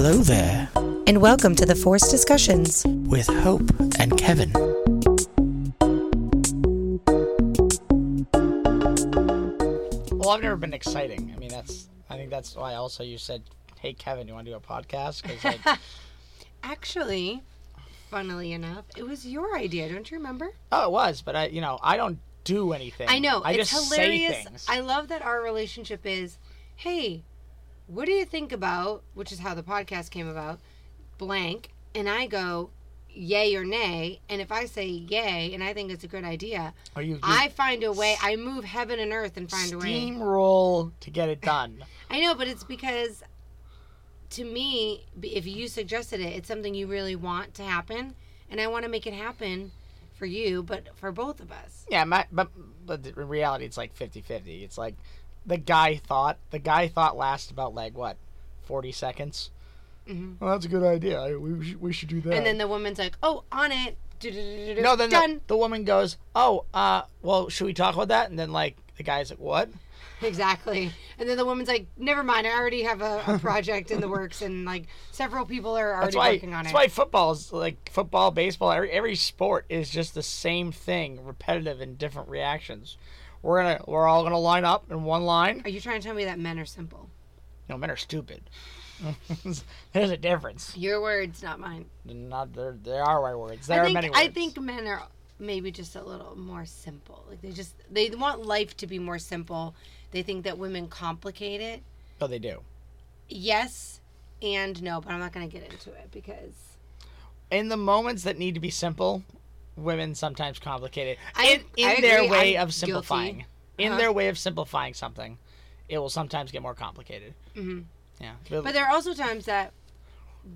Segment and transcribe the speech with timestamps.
[0.00, 0.68] Hello there,
[1.08, 2.86] and welcome to the Force Discussions.
[2.86, 3.68] with Hope
[3.98, 4.52] and Kevin.
[10.12, 11.32] Well, I've never been exciting.
[11.34, 11.88] I mean, that's.
[12.08, 13.42] I think that's why also you said,
[13.80, 15.80] "Hey, Kevin, you want to do a podcast?" Because like,
[16.62, 17.42] Actually,
[18.08, 19.92] funnily enough, it was your idea.
[19.92, 20.52] Don't you remember?
[20.70, 23.08] oh, it was, but I, you know, I don't do anything.
[23.10, 23.40] I know.
[23.40, 24.36] I it's just hilarious.
[24.36, 24.66] say things.
[24.68, 26.38] I love that our relationship is,
[26.76, 27.24] hey,
[27.88, 30.60] what do you think about, which is how the podcast came about,
[31.18, 32.70] blank, and I go,
[33.10, 36.74] yay or nay, and if I say yay and I think it's a good idea,
[36.94, 38.16] Or you, I find a way.
[38.22, 39.84] I move heaven and earth and find a way.
[40.10, 41.84] steamroll to get it done.
[42.10, 43.22] I know, but it's because
[44.30, 48.14] to me, if you suggested it, it's something you really want to happen,
[48.50, 49.72] and I want to make it happen
[50.14, 51.86] for you, but for both of us.
[51.90, 52.50] yeah, my, but
[52.84, 54.62] but in reality, it's like 50-50.
[54.62, 54.94] It's like
[55.48, 56.38] the guy thought.
[56.50, 58.16] The guy thought lasts about like what,
[58.62, 59.50] forty seconds.
[60.08, 60.40] Mhm.
[60.40, 61.20] Well, that's a good idea.
[61.20, 62.34] I, we should, we should do that.
[62.34, 66.64] And then the woman's like, "Oh, on it." No, then the, the woman goes, "Oh,
[66.74, 69.70] uh, well, should we talk about that?" And then like the guy's like, "What?"
[70.20, 70.90] Exactly.
[71.18, 72.46] And then the woman's like, "Never mind.
[72.46, 76.16] I already have a, a project in the works, and like several people are already
[76.16, 76.32] why.
[76.32, 78.72] working on That's it." That's why football is like football, baseball.
[78.72, 82.96] Every every sport is just the same thing, repetitive and different reactions.
[83.42, 85.62] We're gonna we're all gonna line up in one line.
[85.64, 87.08] Are you trying to tell me that men are simple?
[87.68, 88.42] No, men are stupid.
[89.92, 90.76] There's a difference.
[90.76, 91.86] Your words, not mine.
[92.04, 92.76] Not there.
[92.82, 93.66] There are right words.
[93.66, 94.20] There I are think many words.
[94.20, 95.02] I think men are
[95.38, 97.24] maybe just a little more simple.
[97.28, 99.74] Like they just they want life to be more simple.
[100.10, 101.82] They think that women complicate it.
[102.20, 102.62] Oh, they do.
[103.28, 104.00] Yes
[104.42, 106.54] and no, but I'm not going to get into it because
[107.50, 109.22] In the moments that need to be simple,
[109.82, 111.18] women sometimes complicate it.
[111.34, 113.36] I- in in I their way I'm of simplifying.
[113.36, 113.46] guilty.
[113.78, 113.98] In Uh-huh.
[113.98, 115.38] their way of simplifying something,
[115.88, 117.34] it will sometimes get more complicated.
[117.54, 117.84] Mhm.
[118.20, 118.34] Yeah.
[118.50, 119.72] but there are also times that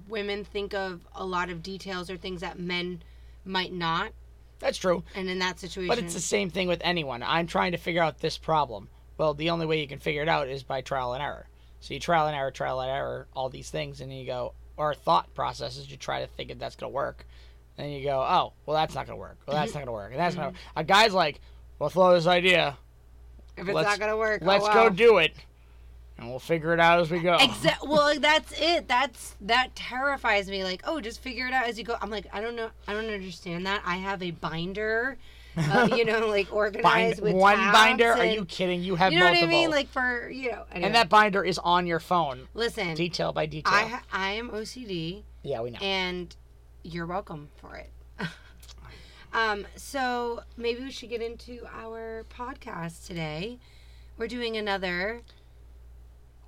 [0.08, 3.02] women think of a lot of details or things that men
[3.44, 4.12] might not,
[4.58, 5.04] that's true.
[5.14, 7.22] and in that situation But it's the same thing with anyone.
[7.22, 8.88] I'm trying to figure out this problem.
[9.18, 11.48] Well, the only way you can figure it out is by trial and error.
[11.80, 14.54] So you trial and error, trial and error, all these things, and then you go,
[14.76, 17.26] or thought processes, you try to think if that's going to work.
[17.78, 19.38] And you go, oh, well, that's not going to work.
[19.46, 20.10] Well, that's not going to work.
[20.12, 20.54] And that's not.
[20.76, 21.40] A guy's like,
[21.78, 22.76] well, throw this idea.
[23.56, 25.32] if it's let's- not going to work, Let's oh, go do it.
[26.18, 27.36] And we'll figure it out as we go.
[27.40, 27.88] Exactly.
[27.88, 28.86] Well, that's it.
[28.86, 30.62] That's that terrifies me.
[30.62, 31.96] Like, oh, just figure it out as you go.
[32.00, 32.70] I'm like, I don't know.
[32.86, 33.82] I don't understand that.
[33.84, 35.16] I have a binder,
[35.56, 38.12] uh, you know, like Bind, organized with one binder?
[38.12, 38.82] Are you kidding?
[38.82, 39.48] You have You know multiple.
[39.48, 39.70] what I mean?
[39.70, 40.64] Like for you know.
[40.70, 40.86] Anyway.
[40.86, 43.72] and that binder is on your phone, listen, detail by detail.
[43.74, 45.78] I ha- I am OCD, yeah, we know.
[45.80, 46.36] and
[46.82, 47.90] you're welcome for it.
[49.32, 49.66] um.
[49.76, 53.58] So maybe we should get into our podcast today.
[54.18, 55.22] We're doing another.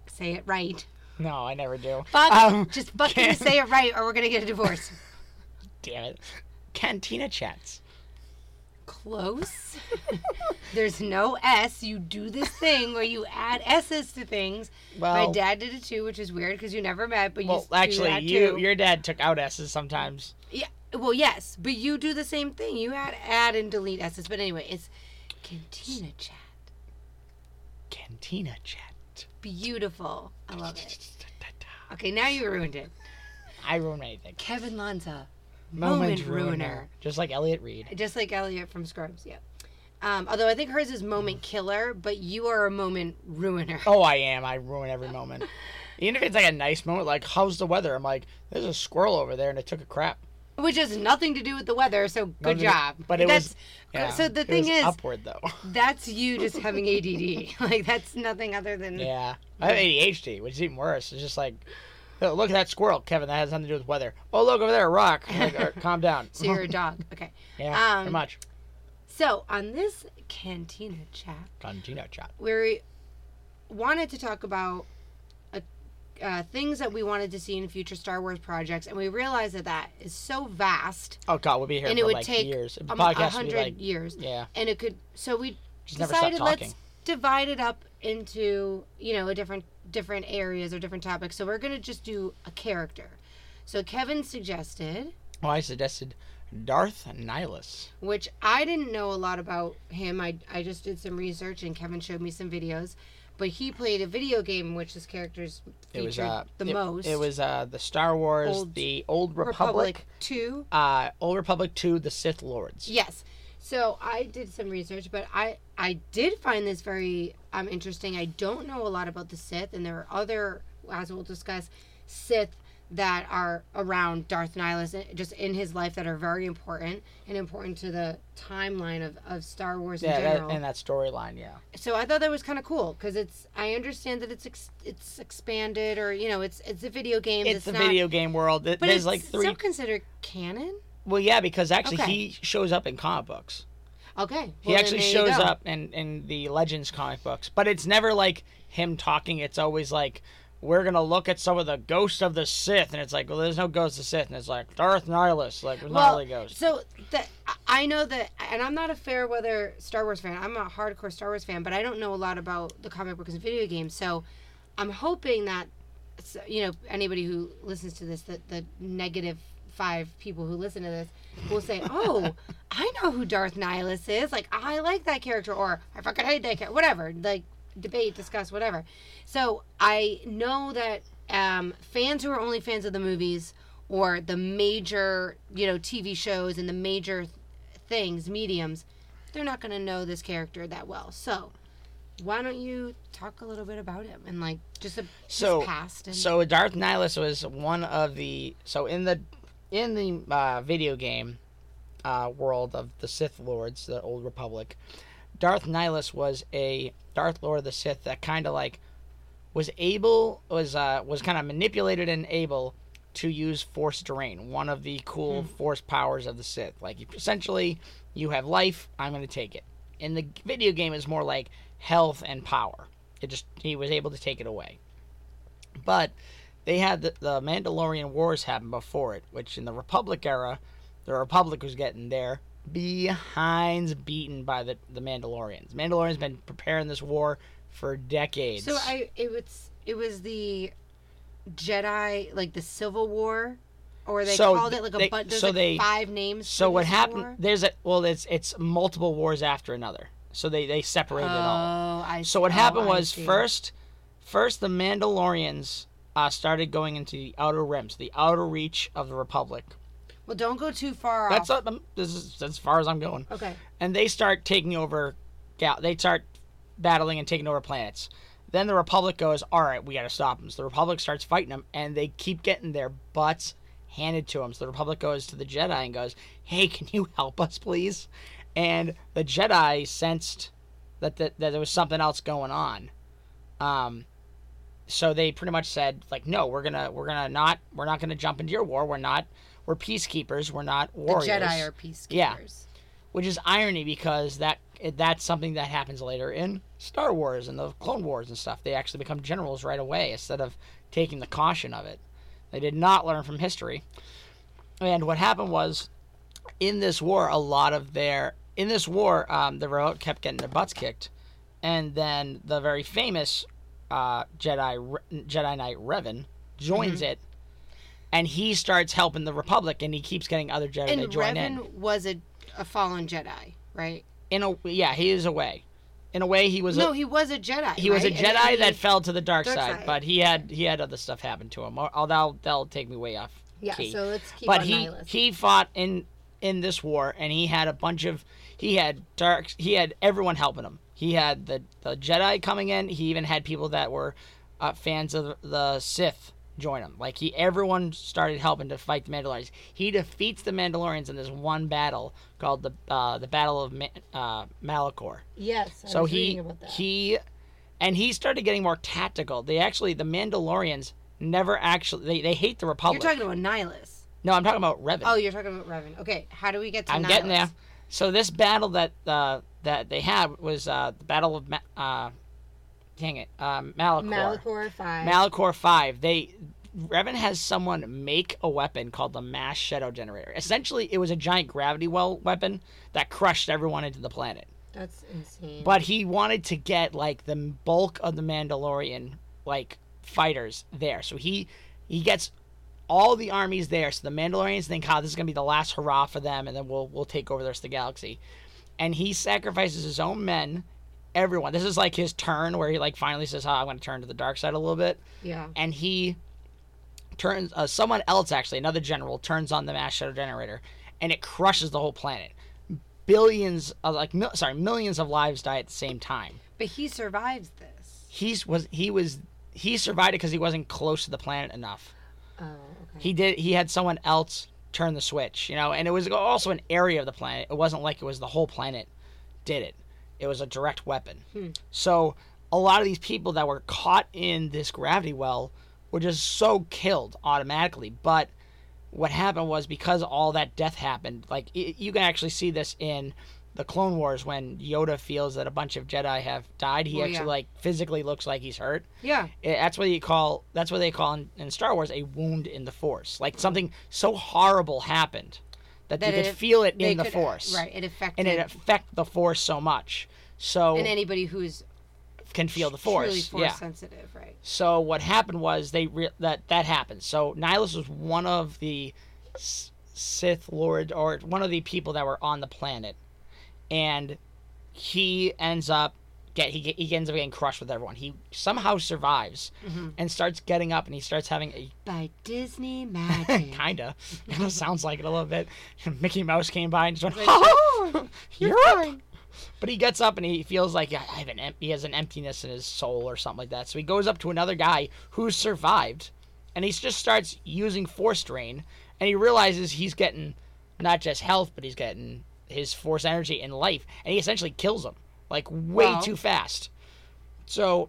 [0.07, 0.85] Say it right.
[1.19, 2.05] no, I never do.
[2.11, 2.33] Fuck.
[2.33, 4.91] Um, just fucking say it right, or we're gonna get a divorce.
[5.83, 6.21] Damn it.
[6.73, 7.81] Cantina chats.
[9.05, 9.77] Close.
[10.75, 11.83] There's no S.
[11.83, 14.71] You do this thing where you add S's to things.
[14.99, 17.51] Well, My dad did it too, which is weird because you never met, but you
[17.51, 18.57] well, do actually, you too.
[18.59, 20.35] your dad took out S's sometimes.
[20.51, 20.69] Yeah.
[20.93, 22.77] Well, yes, but you do the same thing.
[22.77, 24.27] You add add and delete S's.
[24.27, 24.89] But anyway, it's
[25.43, 26.37] Cantina chat.
[27.91, 29.27] Cantina chat.
[29.43, 30.33] Beautiful.
[30.49, 31.11] I love it.
[31.93, 32.91] Okay, now you ruined it.
[33.65, 34.35] I ruin anything.
[34.37, 35.29] Kevin Lanza,
[35.75, 36.51] Moment, Moment ruiner.
[36.51, 36.89] ruiner.
[37.01, 37.89] Just like Elliot Reid.
[37.97, 39.27] just like Elliot from Scrubs.
[39.27, 39.37] Yeah.
[40.03, 43.81] Um, although I think hers is moment killer, but you are a moment ruiner.
[43.87, 44.45] Oh, I am.
[44.45, 45.45] I ruin every moment.
[45.99, 47.95] Even if it's like a nice moment, like how's the weather?
[47.95, 50.19] I'm like, there's a squirrel over there and it took a crap.
[50.57, 52.95] Which has nothing to do with the weather, so good job.
[53.09, 53.57] But it that's, was.
[53.93, 55.41] Yeah, so the thing is, upward though.
[55.65, 57.61] that's you just having ADD.
[57.71, 61.13] like that's nothing other than yeah, I have ADHD, which is even worse.
[61.13, 61.55] It's just like,
[62.23, 63.29] "Oh, look at that squirrel, Kevin.
[63.29, 64.15] That has nothing to do with weather.
[64.33, 65.25] Oh, look over there, a rock.
[65.39, 66.29] Like, "All right, calm down.
[66.33, 67.01] So you're a dog.
[67.13, 67.33] Okay.
[67.59, 68.39] yeah, um, pretty much.
[69.07, 72.31] So on this cantina chat, Cantina chat.
[72.39, 72.81] we
[73.69, 74.87] wanted to talk about
[75.53, 75.61] uh
[76.23, 79.55] uh, things that we wanted to see in future Star Wars projects, and we realized
[79.55, 82.27] that that is so vast, Oh God, we'll be here and for it would like
[82.27, 82.77] take years.
[82.79, 84.97] A podcast hundred like, years, yeah, and it could.
[85.15, 86.75] So we just decided let's
[87.05, 91.37] divide it up into you know a different different areas or different topics.
[91.37, 93.09] So we're gonna just do a character.
[93.65, 96.15] So Kevin suggested, Well, I suggested
[96.65, 97.89] Darth Nihilus.
[98.01, 100.21] which I didn't know a lot about him.
[100.21, 102.97] I I just did some research and Kevin showed me some videos.
[103.37, 106.69] But he played a video game in which his characters It featured was uh, the
[106.69, 107.07] it, most.
[107.07, 110.67] It was uh, the Star Wars, Old the Old Republic, Republic Two.
[110.71, 112.89] uh, Old Republic Two, the Sith Lords.
[112.89, 113.25] Yes.
[113.65, 118.15] So I did some research, but I I did find this very um interesting.
[118.15, 120.61] I don't know a lot about the Sith, and there are other,
[120.93, 121.71] as we'll discuss,
[122.07, 122.55] Sith
[122.91, 127.79] that are around Darth Nihilus, just in his life, that are very important and important
[127.79, 131.39] to the timeline of, of Star Wars in Yeah, that, and that storyline.
[131.39, 131.55] Yeah.
[131.75, 133.47] so I thought that was kind of cool because it's.
[133.57, 137.47] I understand that it's ex, it's expanded or you know it's it's a video game.
[137.47, 138.65] It's the not, video game world.
[138.65, 139.47] But There's it's like three.
[139.47, 140.81] still considered canon.
[141.07, 142.13] Well, yeah, because actually Okay.
[142.13, 143.67] he shows up in comic books.
[144.17, 147.85] Okay, He well, then actually shows up in in the Legends comic books, but it's
[147.85, 149.39] never like him talking.
[149.39, 150.23] It's always like
[150.61, 153.39] we're gonna look at some of the ghosts of the Sith, and it's like, well,
[153.39, 156.13] there's no ghosts of the Sith, and it's like Darth Nihilus, like there's not Well,
[156.19, 156.59] really ghosts.
[156.59, 156.81] So
[157.11, 157.29] that
[157.67, 160.39] I know that, and I'm not a fair weather Star Wars fan.
[160.41, 163.17] I'm a hardcore Star Wars fan, but I don't know a lot about the comic
[163.17, 163.95] books and video games.
[163.95, 164.23] So
[164.79, 165.67] I'm hoping that
[166.47, 169.39] you know anybody who listens to this, that the negative
[169.75, 171.09] five people who listen to this
[171.51, 172.33] will say, "Oh,
[172.71, 174.33] I know who Darth Nihilus is.
[174.33, 176.75] Like I like that character, or I fucking hate that character.
[176.75, 177.13] Whatever.
[177.21, 177.43] Like
[177.79, 178.85] debate, discuss, whatever."
[179.27, 183.55] So I know that um, fans who are only fans of the movies
[183.89, 187.33] or the major, you know, TV shows and the major th-
[187.87, 188.85] things, mediums,
[189.33, 191.11] they're not going to know this character that well.
[191.13, 191.51] So,
[192.23, 195.67] why don't you talk a little bit about him and like just a So- his
[195.69, 199.21] past and So Darth Nihilus was one of the so in the
[199.71, 201.39] in the uh, video game
[202.05, 204.77] uh, world of the Sith Lords, the Old Republic.
[205.39, 208.79] Darth Nihilus was a Darth Lord of the Sith that kind of like
[209.53, 212.75] was able was uh, was kind of manipulated and able
[213.15, 216.75] to use Force Drain, one of the cool Force powers of the Sith.
[216.81, 217.79] Like essentially,
[218.13, 218.89] you have life.
[218.99, 219.65] I'm going to take it.
[220.01, 222.89] In the video game, it's more like health and power.
[223.21, 224.79] It just he was able to take it away.
[225.85, 226.11] But
[226.65, 230.59] they had the, the Mandalorian Wars happen before it, which in the Republic era,
[231.05, 232.41] the Republic was getting their
[232.71, 235.75] behinds beaten by the, the Mandalorians.
[235.75, 237.39] Mandalorians been preparing this war
[237.71, 238.65] for decades.
[238.65, 240.73] So I it was it was the
[241.55, 243.59] Jedi like the Civil War,
[244.07, 245.29] or they So called it like a they- bunch.
[245.29, 246.49] There's so like they- five names.
[246.49, 247.23] so what happened?
[247.23, 247.37] war?
[247.39, 250.09] There's a well, it's it's multiple wars after another.
[250.33, 252.01] So they they separated it all.
[252.01, 252.23] Oh, I.
[252.23, 253.73] So what oh, happened was first,
[254.21, 259.15] first the Mandalorians uh, started going into the outer rims, the outer reach of the
[259.15, 259.65] Republic.
[260.27, 261.67] Well, don't go too far That's off.
[261.67, 263.27] uh, this is as far as I'm going.
[263.31, 263.55] Okay.
[263.79, 265.15] and they start taking over
[265.59, 266.23] gal they start
[266.79, 268.09] battling and taking over planets
[268.51, 271.23] then the republic goes all right we got to stop them so the republic starts
[271.25, 273.55] fighting them and they keep getting their butts
[273.91, 277.09] handed to them so the republic goes to the jedi and goes hey can you
[277.17, 278.09] help us please
[278.57, 280.51] and the jedi sensed
[280.99, 282.91] that, that, that there was something else going on
[283.61, 284.05] um
[284.87, 288.15] so they pretty much said like no we're gonna we're gonna not we're not gonna
[288.15, 289.27] jump into your war we're not
[289.67, 292.07] we're peacekeepers we're not warriors The Jedi are peacekeepers.
[292.11, 292.37] Yeah.
[293.13, 294.59] which is irony because that
[294.97, 298.63] that's something that happens later in Star Wars and the Clone Wars and stuff.
[298.63, 300.59] They actually become generals right away instead of
[300.91, 301.99] taking the caution of it.
[302.51, 303.83] They did not learn from history.
[304.81, 305.89] And what happened was,
[306.61, 310.37] in this war, a lot of their in this war, um, the Rebels kept getting
[310.37, 311.09] their butts kicked,
[311.63, 313.47] and then the very famous
[313.95, 314.77] uh, Jedi
[315.11, 316.25] Re- Jedi Knight Revan
[316.59, 317.05] joins Mm-hmm.
[317.13, 317.19] it,
[318.13, 321.37] and he starts helping the Republic, and he keeps getting other Jedi to And join
[321.37, 322.21] in Revan was a,
[322.59, 324.05] a fallen Jedi, right?
[324.31, 325.63] in a yeah he is a way
[326.15, 327.75] in a way he was no, a, he was a Jedi.
[327.75, 328.17] he was a right?
[328.25, 329.87] And jedi that he- fell to the dark, Dark side, side.
[329.87, 332.97] but he had he had other stuff happen to him oh that'll, that'll take me
[332.97, 333.75] way off Yeah.
[333.75, 333.93] key.
[333.93, 335.07] So let's keep but on he Nihilus.
[335.07, 336.07] he fought in
[336.41, 338.25] in this war and he had a bunch of
[338.57, 342.89] he had dark he had everyone helping him he had the the jedi coming in
[342.89, 344.15] he even had people that were
[344.61, 349.11] uh, fans of the sith join him like he everyone started helping to fight the
[349.11, 353.73] mandalorians he defeats the mandalorians in this one battle called the uh, the battle of
[353.73, 355.83] Ma- uh, malachor yes.
[355.85, 356.71] I so was he about that.
[356.71, 357.19] he
[357.81, 362.61] and he started getting more tactical they actually the mandalorians never actually they, they hate
[362.61, 363.03] the Republic.
[363.03, 364.03] You're talking about Nihilus.
[364.23, 365.99] no i'm talking about revan Oh, you're talking about Revan.
[366.01, 367.09] Okay, how do we get to I'm Nihilus?
[367.09, 367.51] getting there.
[367.89, 372.11] So this battle that uh, that they had was uh, the Battle of Ma- uh,
[372.99, 374.05] dang it, um, Malachor.
[374.05, 375.09] Malachor 5.
[375.09, 376.01] Malachor Five.
[376.01, 376.35] They
[376.77, 380.33] Revan has someone make a weapon called the Mass Shadow Generator.
[380.35, 382.61] Essentially, it was a giant gravity well weapon
[382.93, 384.47] that crushed everyone into the planet.
[384.73, 385.63] That's insane.
[385.63, 389.13] But he wanted to get like the bulk of the Mandalorian
[389.45, 391.03] like fighters there.
[391.03, 391.47] So he
[391.87, 392.33] he gets
[392.89, 393.93] all the armies there.
[393.93, 396.57] So the Mandalorians think, "Ah, this is gonna be the last hurrah for them, and
[396.57, 398.19] then we'll we'll take over the rest of the galaxy."
[398.79, 400.65] And he sacrifices his own men,
[401.15, 401.53] everyone.
[401.53, 404.07] This is like his turn where he like finally says, "Ah, I'm gonna turn to
[404.07, 405.47] the dark side a little bit," yeah.
[405.57, 406.17] and he
[407.17, 410.61] turns uh, someone else actually another general turns on the mass shadow generator
[411.01, 412.33] and it crushes the whole planet
[413.07, 416.89] billions of like mil- sorry millions of lives die at the same time But he
[416.89, 418.05] survives this.
[418.09, 419.21] he's was he was
[419.53, 421.95] he survived it because he wasn't close to the planet enough
[422.41, 422.99] Oh, okay.
[422.99, 423.39] He did.
[423.39, 427.01] He had someone else turn the switch, you know, and it was also an area
[427.01, 427.47] of the planet.
[427.51, 428.89] It wasn't like it was the whole planet
[429.45, 429.75] did it.
[430.19, 431.19] It was a direct weapon.
[431.33, 431.49] Hmm.
[431.71, 432.15] So
[432.53, 435.51] a lot of these people that were caught in this gravity well
[435.91, 437.91] were just so killed automatically.
[437.91, 438.29] But
[438.91, 442.77] what happened was because all that death happened, like y you can actually see this
[442.79, 443.15] in
[443.57, 446.87] the Clone Wars when Yoda feels that a bunch of Jedi have died.
[446.89, 447.25] He Well, actually yeah.
[447.25, 448.85] like physically looks like he's hurt.
[449.03, 449.29] yeah.
[449.43, 452.47] It- that's what you call that's what they call in, in Star Wars a wound
[452.47, 453.21] in the Force.
[453.21, 455.39] Like something so horrible happened
[455.89, 457.71] that, That you could feel it in the could- Force, Right.
[457.75, 460.09] It affected and it affect the Force so much.
[460.39, 461.63] So and anybody who's
[462.33, 463.07] can feel the force.
[463.07, 463.29] truly Force.
[463.31, 463.53] force yeah.
[463.53, 464.35] sensitive, right?
[464.43, 467.05] So what happened was they re- that that happened.
[467.05, 468.93] So Nihilus was one of the
[469.37, 472.97] S- Sith Lord or one of the people that were on the planet,
[473.71, 474.17] and
[474.73, 475.95] he ends up
[476.35, 477.95] get he, he ends up getting crushed with everyone.
[477.95, 479.91] He somehow survives Mm-hmm.
[479.99, 483.53] and starts getting up and he starts having a By Disney magic.
[483.53, 483.95] kinda
[484.31, 485.47] kind of sounds like it a little bit.
[486.01, 488.97] Mickey Mouse came by and just went, Oh, "You're up."
[489.61, 491.95] But he gets up and he feels like I have an em- he has an
[491.95, 493.69] emptiness in his soul or something like that.
[493.69, 496.11] So he goes up to another guy who survived,
[496.55, 498.63] and he just starts using force drain,
[499.01, 500.35] and he realizes he's getting
[500.81, 504.85] not just health, but he's getting his force energy and life, and he essentially kills
[504.85, 504.95] him
[505.31, 506.01] like way Wow.
[506.01, 506.71] too fast.
[507.47, 507.89] So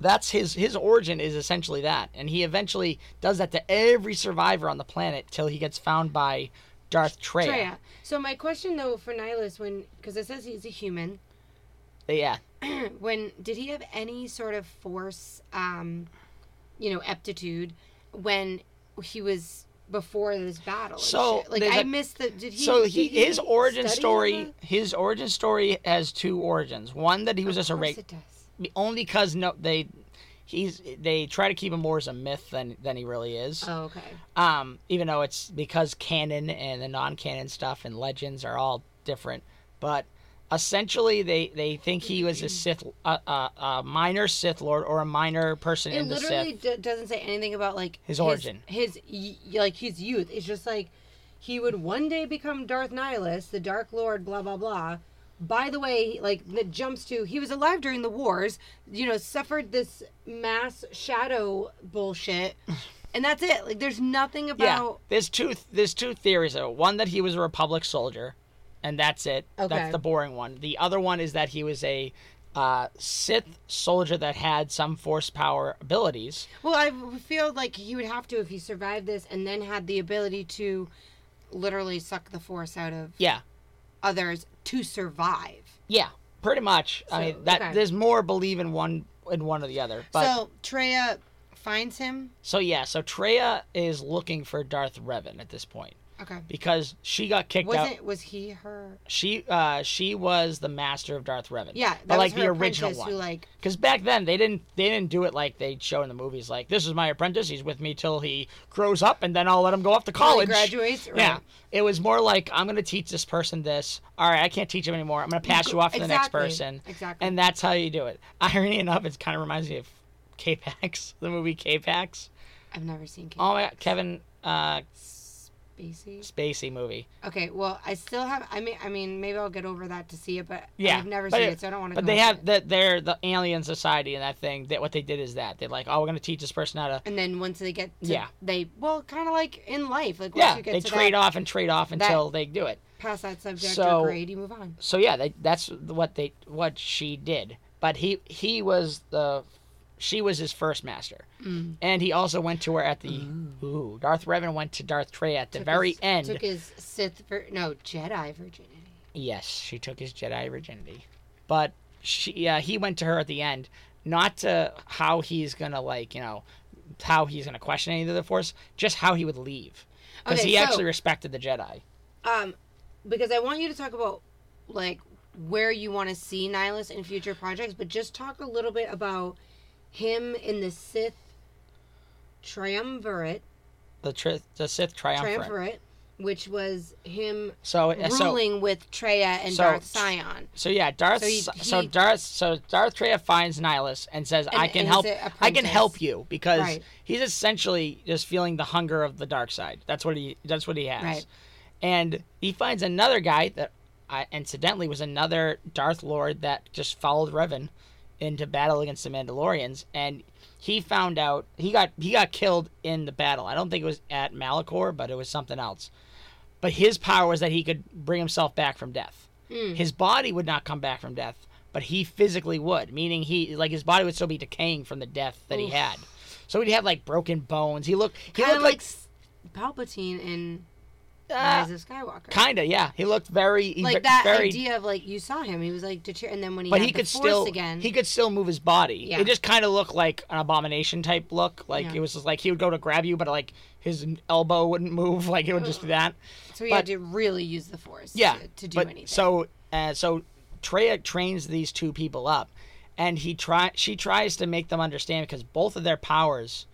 [0.00, 4.68] that's his his origin is essentially that, and he eventually does that to every survivor
[4.68, 6.50] on the planet till he gets found by
[6.90, 7.46] Darth Traya.
[7.48, 7.76] Traya.
[8.02, 11.18] So my question though for Nihilus, when because it says he's a human,
[12.08, 12.38] Yeah.
[12.98, 16.06] when did he have any sort of force, um,
[16.78, 17.72] you know, aptitude
[18.12, 18.60] when
[19.02, 20.98] he was before this battle?
[20.98, 22.30] So, like I a- missed the.
[22.30, 22.64] Did he?
[22.64, 24.54] so did he his origin story that?
[24.66, 26.94] his origin story has two origins.
[26.94, 28.70] One that he was Of just a course reg- it does.
[28.76, 29.88] only because no they
[30.44, 33.64] he's they try to keep him more as a myth than than he really is.
[33.66, 34.00] Oh, okay.
[34.36, 39.42] Um, even though it's because canon and the non-canon stuff and legends are all different,
[39.80, 40.04] but
[40.52, 44.84] essentially they they think he was a Sith, a uh, uh, a minor Sith Lord
[44.84, 46.76] or a minor person It in the literally Sith.
[46.76, 48.62] d- doesn't say anything about like His origin.
[48.66, 50.28] his, y- like his youth.
[50.32, 50.88] It's just like
[51.38, 54.98] he would one day become Darth Nihilus, the Dark Lord, blah blah blah.
[55.40, 58.58] By the way, like that jumps to he was alive during the wars,
[58.90, 62.54] you know, suffered this mass shadow bullshit,
[63.14, 63.64] and that's it.
[63.66, 64.64] Like there's nothing about.
[64.64, 66.70] Yeah, there's two there's two theories though.
[66.70, 68.36] One that he was a Republic soldier,
[68.82, 69.46] and that's it.
[69.58, 69.74] Okay.
[69.74, 70.58] That's the boring one.
[70.60, 72.12] The other one is that he was a
[72.54, 76.48] uh, Sith soldier that had some Force power abilities.
[76.62, 79.86] Well, I feel like he would have to if he survived this and then had
[79.86, 80.88] the ability to
[81.50, 83.40] literally suck the force out of Yeah,
[84.02, 85.80] others to survive.
[85.88, 86.08] yeah,
[86.42, 87.04] pretty much.
[87.10, 87.72] I mean that okay.
[87.74, 90.04] there's more believe in one in one or the other.
[90.12, 91.18] But so, so Traya
[91.54, 92.30] finds him.
[92.42, 96.38] So yeah, so Traya is looking for Darth Revan at this point Okay.
[96.48, 97.76] because she got kicked out.
[97.76, 98.98] Wasn't was he her?
[99.08, 101.72] She uh she was the master of Darth Revan.
[101.74, 103.10] Yeah, that but like was her the original one.
[103.10, 106.08] Who like Because back then they didn't they didn't do it like they show in
[106.08, 106.48] the movies.
[106.48, 107.48] Like this is my apprentice.
[107.48, 110.12] He's with me till he grows up, and then I'll let him go off to
[110.12, 110.48] college.
[110.48, 111.38] graduates, Yeah.
[111.70, 114.00] It was more like I'm gonna teach this person this.
[114.18, 115.22] All right, I can't teach him anymore.
[115.22, 116.82] I'm gonna pass you off to the next person.
[116.86, 117.26] exactly.
[117.26, 118.20] And that's how you do it.
[118.40, 119.88] Irony enough, it kind of reminds me of
[120.36, 122.30] K-Pax, the movie K-Pax.
[122.74, 124.80] I've never seen Kate Oh my God, Kevin uh,
[125.90, 126.20] Spacey.
[126.32, 127.06] Spacey movie.
[127.24, 128.46] Okay, well I still have.
[128.50, 131.06] I mean, I mean, maybe I'll get over that to see it, but Yeah, I've
[131.06, 131.94] never seen it- it, so I don't want to.
[131.96, 134.66] But they have that they're the alien society and that thing.
[134.66, 136.88] That what they did is that they're like, oh, we're gonna teach this person how
[136.88, 137.02] to.
[137.04, 138.26] And then once they get, to, Yeah.
[138.40, 141.36] they well, kind of like in life, like Yeah, you get they trade that, off
[141.36, 142.78] and trade off until they do it.
[142.98, 144.76] past that subject So- or grade, you move on.
[144.78, 147.56] so yeah, they, that's what they what she did.
[147.80, 149.42] But he he was the
[150.02, 151.76] she was his first master, Mm.
[151.80, 153.20] and he also went to her at the
[153.62, 153.98] ooh.
[154.02, 156.26] Darth Revan went to Darth Trey at the Took very his, end.
[156.26, 158.68] Took his Sith, vir- no Jedi virginity.
[159.14, 161.04] Yes, she took his Jedi virginity,
[161.46, 163.68] but she uh, he went to her at the end,
[164.04, 166.42] not to how he's gonna like you know
[167.04, 169.86] how he's gonna question any of the Force, just how he would leave,
[170.24, 171.80] because Okay, he so- actually respected the Jedi.
[172.24, 172.54] Um,
[173.08, 174.20] because I want you to talk about
[174.68, 175.00] like
[175.48, 178.88] where you want to see Nihilus in future projects, but just talk a little bit
[178.90, 179.36] about
[179.92, 181.14] him in the Sith
[182.42, 183.42] triumvirate,
[184.02, 185.36] The tri- the Sith triumvirate.
[185.36, 185.80] triumvirate,
[186.18, 190.48] which was him So uh, so ruling with Traya and so- Darth Sion.
[190.54, 191.22] So yeah, Darth.
[191.22, 192.20] So So, he- he- Darth.
[192.20, 195.06] So Darth Traya finds Nihilus and says, And- "I can help.
[195.40, 196.82] I can help you because Right.
[197.04, 199.80] he's essentially just feeling the hunger of the dark side.
[199.86, 200.36] That's what he.
[200.44, 201.02] That's what he has.
[201.04, 201.26] Right.
[201.80, 203.72] And he finds another guy that,
[204.08, 207.70] uh, incidentally, was another Darth Lord that just followed Revan
[208.22, 210.22] into battle against the Mandalorians, and
[210.56, 213.46] he found out he got he got killed in the battle.
[213.46, 215.90] I don't think it was at Malachor, but it was something else.
[216.60, 219.28] But his power was that he could bring himself back from death.
[219.52, 219.74] Hmm.
[219.74, 223.72] His body would not come back from death, but he physically would, meaning he like
[223.72, 225.96] his body would still be decaying from the death that he had.
[226.46, 227.86] So he'd have like broken bones.
[227.86, 228.84] He looked he Kind of looked
[229.44, 230.71] like Palpatine in like
[231.32, 232.30] Rise uh, of Skywalker.
[232.30, 232.90] kinda yeah.
[232.96, 236.02] He looked very like that very, idea of like you saw him, he was like
[236.02, 238.06] deter- and then when he but had he the could Force still again, he could
[238.06, 239.06] still move his body.
[239.10, 239.20] Yeah.
[239.20, 241.64] It just kind of looked like an abomination type look.
[241.68, 241.94] Like Yeah.
[241.94, 244.92] it was just like he would go to grab you, but like his elbow wouldn't
[244.92, 245.28] move.
[245.32, 246.14] Like it would just be that.
[246.54, 249.06] so he but- had to really use the Force Yeah, to, to do but anything.
[249.06, 250.22] so uh, so
[250.62, 252.48] Traya trains these two people up,
[252.98, 256.66] and he try she tries to make them understand because both of their powers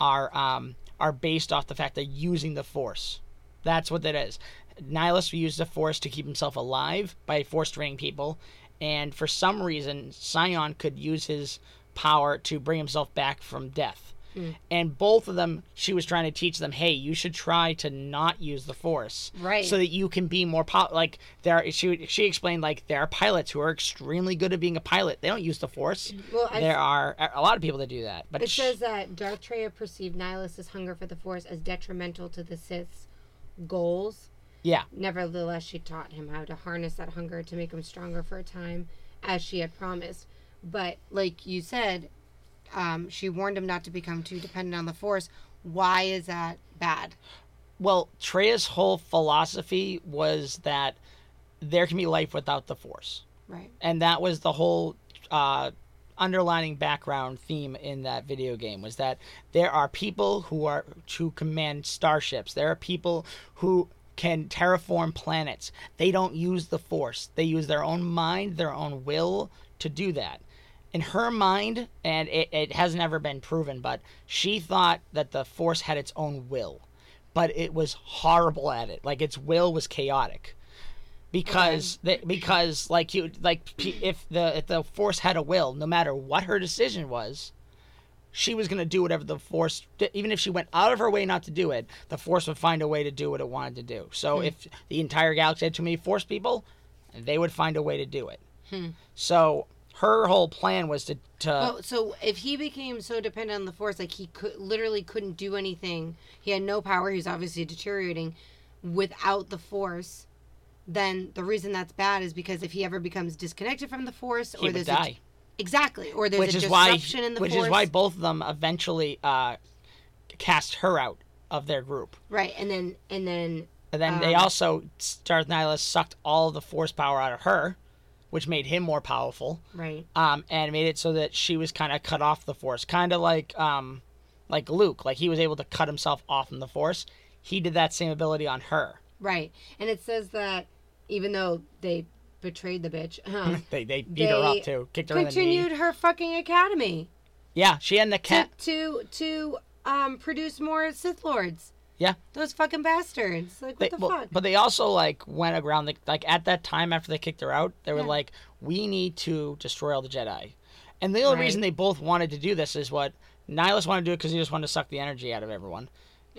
[0.00, 3.20] are um are based off the fact they're using the Force.
[3.62, 4.38] That's what that is.
[4.82, 8.38] Nihilus used the Force to keep himself alive by force draining people,
[8.80, 11.58] and for some reason, Sion could use his
[11.94, 14.14] power to bring himself back from death.
[14.36, 14.54] Mm.
[14.70, 17.90] And both of them, she was trying to teach them, hey, you should try to
[17.90, 19.64] not use the Force, Right.
[19.64, 21.56] So that you can be more po- like there.
[21.56, 24.80] Are, she she explained like there are pilots who are extremely good at being a
[24.80, 25.18] pilot.
[25.20, 26.14] They don't use the Force.
[26.32, 28.78] Well, there are a- a lot of people that do that, but It sh- says
[28.78, 33.08] that Darth Traya perceived Nihilus' hunger for the Force as detrimental to the Sith's
[33.66, 34.28] goals.
[34.62, 38.38] yeah, Nevertheless, she taught him how to harness that hunger to make him stronger for
[38.38, 38.88] a time,
[39.22, 40.26] as she had promised.
[40.62, 42.10] But, like you said,
[42.74, 45.28] um, she warned him not to become too dependent on the Force.
[45.62, 47.14] Why is that bad?
[47.78, 50.96] Well, Traya's whole philosophy was that
[51.60, 53.70] there can be life without the Force, Right.
[53.80, 54.96] and that was the whole
[55.30, 55.70] uh,
[56.20, 59.18] underlining background theme in that video game was that
[59.52, 62.54] there are people who are to command starships.
[62.54, 65.72] There are people who can terraform planets.
[65.96, 67.30] They don't use the Force.
[67.34, 70.42] They use their own mind, their own will to do that.
[70.92, 75.44] In her mind, and it, it has never been proven, but she thought that the
[75.44, 76.82] Force had its own will
[77.34, 79.04] but it was horrible at it.
[79.04, 80.56] Like its will was chaotic.
[81.32, 85.86] Because the, because like you like if the if the force had a will, no
[85.86, 87.52] matter what her decision was,
[88.32, 91.10] she was going to do whatever the force even if she went out of her
[91.10, 93.48] way not to do it, the force would find a way to do what it
[93.48, 94.08] wanted to do.
[94.12, 94.46] So hmm.
[94.46, 96.64] if the entire galaxy had too many force people,
[97.16, 98.40] they would find a way to do it.
[98.70, 98.88] Hmm.
[99.14, 99.66] So
[100.00, 103.72] her whole plan was to to Oh, so if he became so dependent on the
[103.72, 107.10] Force, like he could literally couldn't do anything, he had no power.
[107.10, 108.34] He was obviously deteriorating
[108.82, 110.26] without the Force.
[110.92, 114.56] Then the reason that's bad is because if he ever becomes disconnected from the Force,
[114.58, 115.18] he or there's die.
[115.58, 117.48] A, exactly, or there's which a is why disruption in the force.
[117.48, 119.56] which Force, is why both of them eventually uh,
[120.38, 121.18] cast her out
[121.50, 122.16] of their group.
[122.28, 122.52] right?
[122.58, 124.84] And then and then And then they Um, also
[125.24, 127.76] Darth Nihilus sucked all the Force power out of her,
[128.30, 129.60] which made him more powerful.
[129.74, 132.84] right, Um, and made it so that she was kind of cut off the Force,
[132.84, 134.02] kind of like um,
[134.48, 137.06] like Luke, like he was able to cut himself off from the Force.
[137.42, 139.00] He did that same ability on her.
[139.20, 140.66] right, and it says that
[141.10, 142.06] even though they
[142.40, 145.72] betrayed the bitch, um, They they beat her up too, kicked her in the continued
[145.72, 147.08] her fucking academy
[147.54, 148.58] Yeah, she had the to cat.
[148.58, 151.72] to to um produce more Sith lords.
[151.98, 152.14] Yeah.
[152.32, 153.60] Those fucking bastards.
[153.60, 154.28] Like, what They, the well, fuck?
[154.32, 157.52] but they also like went around the, like at that time after they kicked her
[157.52, 158.06] out, they were Yeah.
[158.06, 160.52] like, "We need to destroy all the Jedi,"
[161.02, 161.42] and the only Right.
[161.44, 163.12] reason they both wanted to do this is what
[163.50, 165.50] Nihilus wanted to do it because he just wanted to suck the energy out of
[165.50, 165.90] everyone,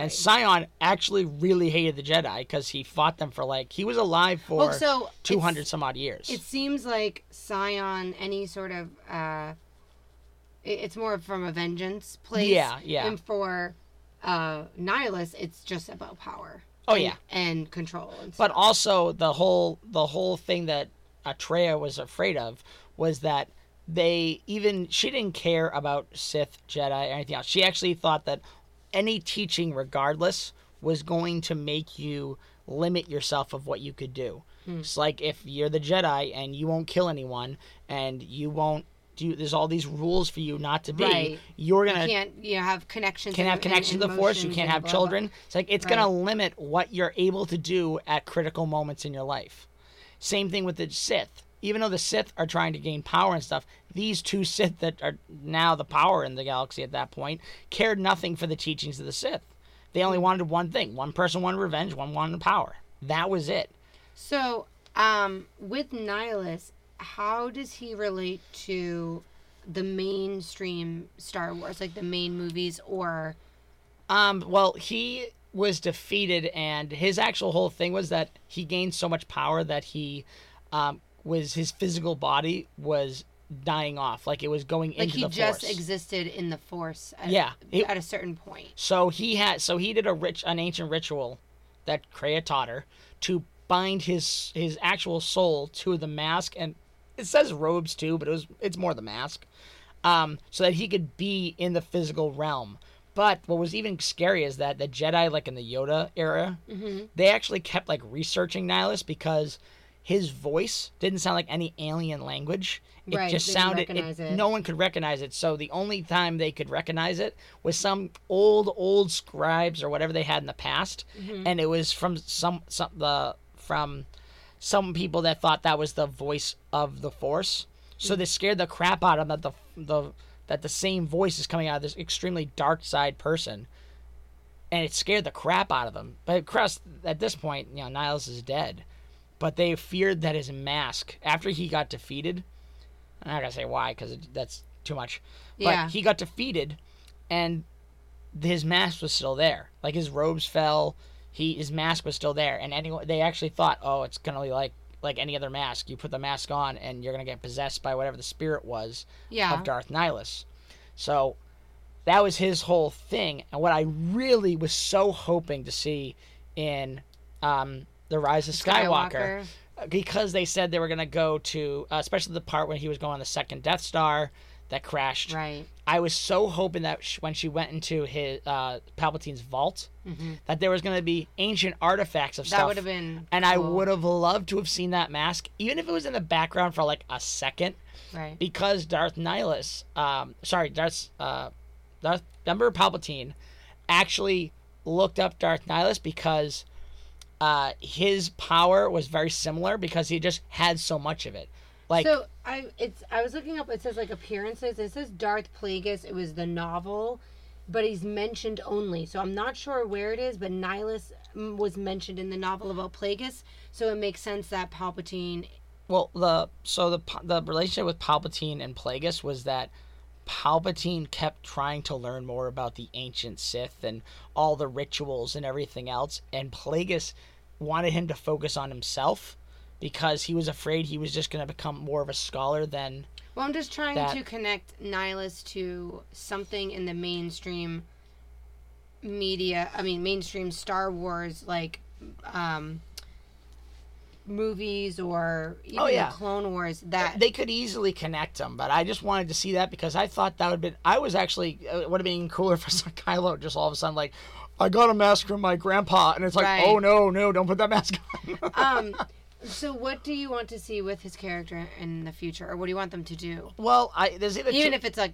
[0.01, 3.97] and Sion actually really hated the Jedi because he fought them for like he was
[3.97, 6.29] alive for Well, so two hundred some odd years.
[6.29, 9.53] It seems like Sion, any sort of, uh,
[10.63, 12.49] it's more from a vengeance place.
[12.49, 13.07] Yeah, yeah.
[13.07, 13.75] And for
[14.23, 16.63] uh, Nihilus, it's just about power.
[16.87, 17.15] Oh, and- yeah.
[17.29, 18.13] and control.
[18.21, 20.89] And But also the whole the whole thing that
[21.25, 22.63] Atreya was afraid of
[22.97, 23.49] was that
[23.87, 27.45] they even she didn't care about Sith, Jedi, or anything else.
[27.45, 28.41] She actually thought that
[28.93, 34.43] any teaching, regardless, was going to make you limit yourself of what you could do.
[34.65, 34.79] Hmm.
[34.79, 37.57] It's like if you're the Jedi and you won't kill anyone
[37.89, 38.85] and you won't
[39.17, 41.03] do there's all these rules for you not to be.
[41.03, 41.39] Right.
[41.57, 43.35] You're gonna can't you know, have connections.
[43.35, 44.99] can't and- have connection and to the force you can't have blah, blah.
[44.99, 45.95] children it's like it's Right.
[45.95, 49.67] gonna limit what you're able to do at critical moments in your life
[50.17, 53.43] same thing with the sith even though the sith are trying to gain power and
[53.43, 57.41] stuff these two sith that are now the power in the galaxy at that point
[57.69, 59.41] cared nothing for the teachings of the sith.
[59.93, 62.75] They only wanted one thing one person wanted revenge one wanted power.
[63.01, 63.69] That was it.
[64.15, 69.23] So, um, with Nihilus, how does he relate to
[69.71, 73.35] the mainstream Star Wars, like the main movies, or
[74.09, 79.09] Um, well, he was defeated, and his actual whole thing was that he gained so
[79.09, 80.25] much power that he
[80.71, 83.25] um, was his physical body was
[83.65, 85.71] dying off, like it was going Like into he the just force.
[85.73, 87.13] existed in the force.
[87.17, 88.69] At, Yeah, it- at a certain point.
[88.75, 91.39] So he had so he did a rich an ancient ritual
[91.85, 92.85] that Kreia taught her
[93.21, 96.75] to bind his his actual soul to the mask and
[97.17, 99.45] it says robes too, but it was it's more the mask.
[100.03, 102.79] Um, so that he could be in the physical realm.
[103.13, 106.57] But what was even scary is that the Jedi, like in the Yoda era,
[107.15, 109.59] they actually kept like researching Nihilus because
[110.03, 112.81] his voice didn't sound like any alien language.
[113.07, 113.89] It Right, just sounded.
[113.89, 114.33] recognize it.
[114.35, 115.33] No one could recognize it.
[115.33, 120.13] So the only time they could recognize it was some old, old scribes or whatever
[120.13, 121.47] they had in the past, Mm-hmm.
[121.47, 124.05] and it was from some some the from
[124.59, 127.65] some people that thought that was the voice of the Force.
[127.97, 130.11] So they scared the crap out of them that the the
[130.47, 133.67] that the same voice is coming out of this extremely dark side person,
[134.71, 136.17] and it scared the crap out of them.
[136.25, 138.83] But Crest, at this point, you know, Nihilus is dead,
[139.41, 142.43] but they feared that his mask after he got defeated.
[143.23, 145.19] I'm not gonna say why because that's too much.
[145.57, 145.89] But Yeah.
[145.89, 146.77] he got defeated,
[147.27, 147.63] and
[148.39, 149.71] his mask was still there.
[149.81, 150.95] Like his robes fell,
[151.31, 154.51] he his mask was still there, and anyone they actually thought, oh, it's gonna be
[154.51, 155.89] like like any other mask.
[155.89, 159.07] You put the mask on, and you're gonna get possessed by whatever the spirit was
[159.29, 159.53] Yeah.
[159.55, 160.45] of Darth Nihilus.
[160.95, 161.35] So
[162.05, 166.15] that was his whole thing, and what I really was so hoping to see
[166.55, 167.01] in
[167.41, 169.43] um, the Rise of Skywalker,
[169.89, 172.97] because they said they were gonna go to, uh, especially the part when he was
[172.99, 174.31] going on the second Death Star
[174.69, 175.33] that crashed.
[175.33, 175.65] Right.
[175.85, 179.89] I was so hoping that sh- when she went into his uh, Palpatine's vault,
[180.45, 182.51] that there was going to be ancient artifacts of Mm-hmm.
[182.51, 182.67] That stuff.
[182.67, 183.27] would have been.
[183.33, 186.13] and I would have loved to have seen that mask, even if it was in
[186.13, 187.75] the background for like a second,
[188.13, 188.39] Right.
[188.39, 191.49] because Darth Nihilus, um, sorry, Darth, uh,
[192.01, 193.33] Darth Emperor Palpatine,
[193.89, 194.53] actually
[194.85, 196.63] looked up Darth Nihilus because
[197.41, 201.49] uh, his power was very similar because he just had so much of it.
[201.89, 203.67] Like, so I it's I was looking up.
[203.67, 204.77] It says like appearances.
[204.77, 206.05] It says Darth Plagueis.
[206.05, 207.19] It was the novel,
[207.67, 209.07] but he's mentioned only.
[209.07, 210.37] So I'm not sure where it is.
[210.37, 213.41] But Nihilus mm, was mentioned in the novel about Plagueis.
[213.71, 215.47] So it makes sense that Palpatine.
[215.87, 219.71] Well, the so the the relationship with Palpatine and Plagueis was that
[220.27, 224.03] Palpatine kept trying to learn more about the ancient Sith and
[224.35, 227.13] all the rituals and everything else, and Plagueis
[227.61, 229.37] wanted him to focus on himself
[229.79, 233.05] because he was afraid he was just going to become more of a scholar than
[233.35, 237.83] Well, I'm just trying That- to connect Nihilus to something in the mainstream
[239.01, 239.69] media.
[239.75, 241.79] I mean, mainstream Star Wars like
[242.25, 242.81] um,
[244.25, 246.11] movies or even Oh, yeah.
[246.11, 246.81] Clone Wars.
[246.81, 250.07] That they could easily connect them, but I just wanted to see that because I
[250.07, 250.75] thought that would been.
[250.85, 253.73] I was actually uh, it would have been cooler for saw Kylo just all of
[253.73, 254.13] a sudden like,
[254.61, 256.63] I got a mask from my grandpa, and it's like, Right.
[256.65, 257.95] oh no, no, don't put that mask
[258.27, 258.51] on.
[258.53, 258.95] um
[259.43, 262.67] so what do you want to see with his character in the future or what
[262.67, 265.13] do you want them to do well, I there's either even two, if it's like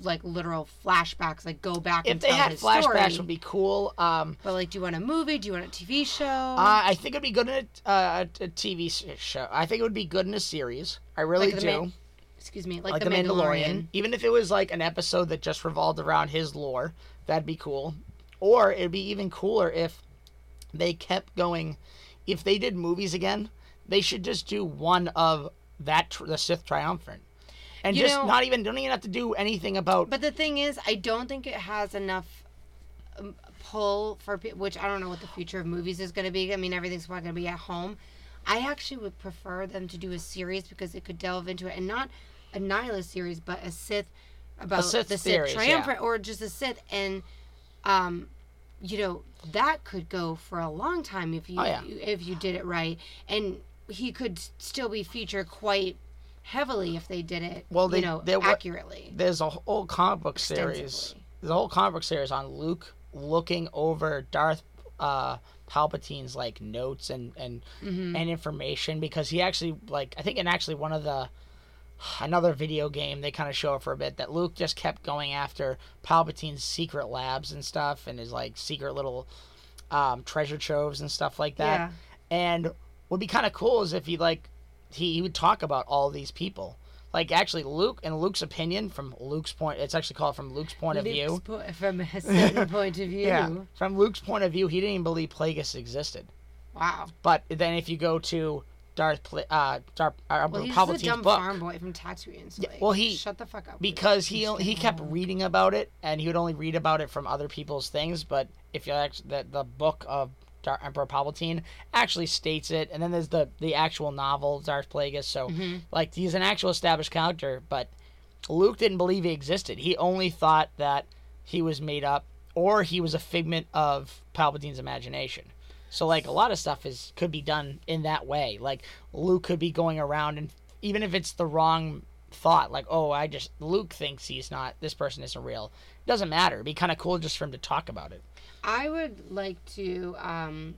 [0.00, 3.16] like literal flashbacks like go back if and they tell had his flashbacks story.
[3.18, 3.92] would be cool.
[3.98, 6.80] Um, but like do you want a movie do you want a tv show uh,
[6.84, 9.46] I think it'd be good in a, uh, a, TV s- show.
[9.50, 11.00] I think it would be good in a series.
[11.16, 11.66] I really Like the do.
[11.66, 11.92] Man-
[12.38, 15.98] excuse me like the, mandalorian, Even if it was like an episode that just revolved
[15.98, 16.94] around his lore,
[17.26, 17.94] that'd be cool.
[18.40, 20.02] Or it'd be even cooler if
[20.72, 21.76] they kept going.
[22.26, 23.50] If they did movies again,
[23.86, 27.22] they should just do one of that the Sith Triumphant,
[27.84, 30.10] and You just know- not even don't even have to do anything about.
[30.10, 32.42] but the thing is i don't think it has enough
[33.18, 36.32] um, pull for which i don't know what the future of movies is going to
[36.32, 37.96] be i mean everything's probably going to be at home
[38.46, 41.76] i actually would prefer them to do a series because it could delve into it
[41.76, 42.10] and not
[42.54, 44.10] a Nihilus series but a sith
[44.60, 45.66] about Sith the series, sith yeah.
[45.66, 47.22] triumphant or just a sith and
[47.84, 48.28] um
[48.80, 51.82] you know that could go for a long time if you Oh, yeah.
[51.84, 55.96] if you did it right and he could still be featured quite
[56.42, 59.86] heavily if they did it Well, they- you know there wa- accurately there's a whole
[59.86, 61.14] comic book series.
[61.40, 64.62] There's a whole comic book series on Luke looking over Darth
[65.00, 65.38] uh,
[65.68, 68.16] Palpatine's like notes and and Mm-hmm.
[68.16, 71.28] and information because he actually like I think in actually one of the
[72.20, 75.02] another video game they kind of show it for a bit that Luke just kept
[75.02, 79.26] going after Palpatine's secret labs and stuff and his like secret little
[79.90, 81.78] um, treasure troves and stuff like that.
[81.78, 81.90] Yeah.
[82.30, 82.72] And
[83.08, 84.48] would be kind of cool is if he like
[84.92, 86.78] he, he would talk about all these people.
[87.12, 90.98] Like actually Luke and Luke's opinion from Luke's point it's actually called from Luke's point
[90.98, 91.40] of Luke's view.
[91.44, 93.26] po- from a certain point of view.
[93.26, 93.50] Yeah.
[93.74, 96.26] From Luke's point of view, he didn't even believe Plagueis existed.
[96.74, 97.06] Wow.
[97.22, 98.62] But then if you go to
[98.98, 102.50] Darth Pla- uh Darth uh, Well, he's Palpatine's a dumb book farm boy from Tatooine.
[102.52, 103.80] So Yeah, well, he- shut the fuck up.
[103.80, 107.08] because he I'm he kept reading about it and he would only read about it
[107.08, 110.30] from other people's things, but if you actually the, the book of
[110.64, 111.62] Dar- Emperor Palpatine
[111.94, 115.24] actually states it, and then there's the the actual novel Darth Plagueis.
[115.24, 115.48] So
[115.92, 117.88] like he's an actual established character, but
[118.48, 119.78] Luke didn't believe he existed.
[119.78, 121.06] He only thought that
[121.44, 122.24] he was made up
[122.56, 125.44] or he was a figment of Palpatine's imagination.
[125.90, 128.58] So like a lot of stuff is could be done in that way.
[128.60, 130.50] Like Luke could be going around and
[130.82, 134.94] even if it's the wrong thought, like oh I just Luke thinks he's not this
[134.94, 135.72] person isn't real.
[136.06, 136.56] It doesn't matter.
[136.56, 138.22] It'd be kind of cool just for him to talk about it.
[138.62, 140.74] I would like to um,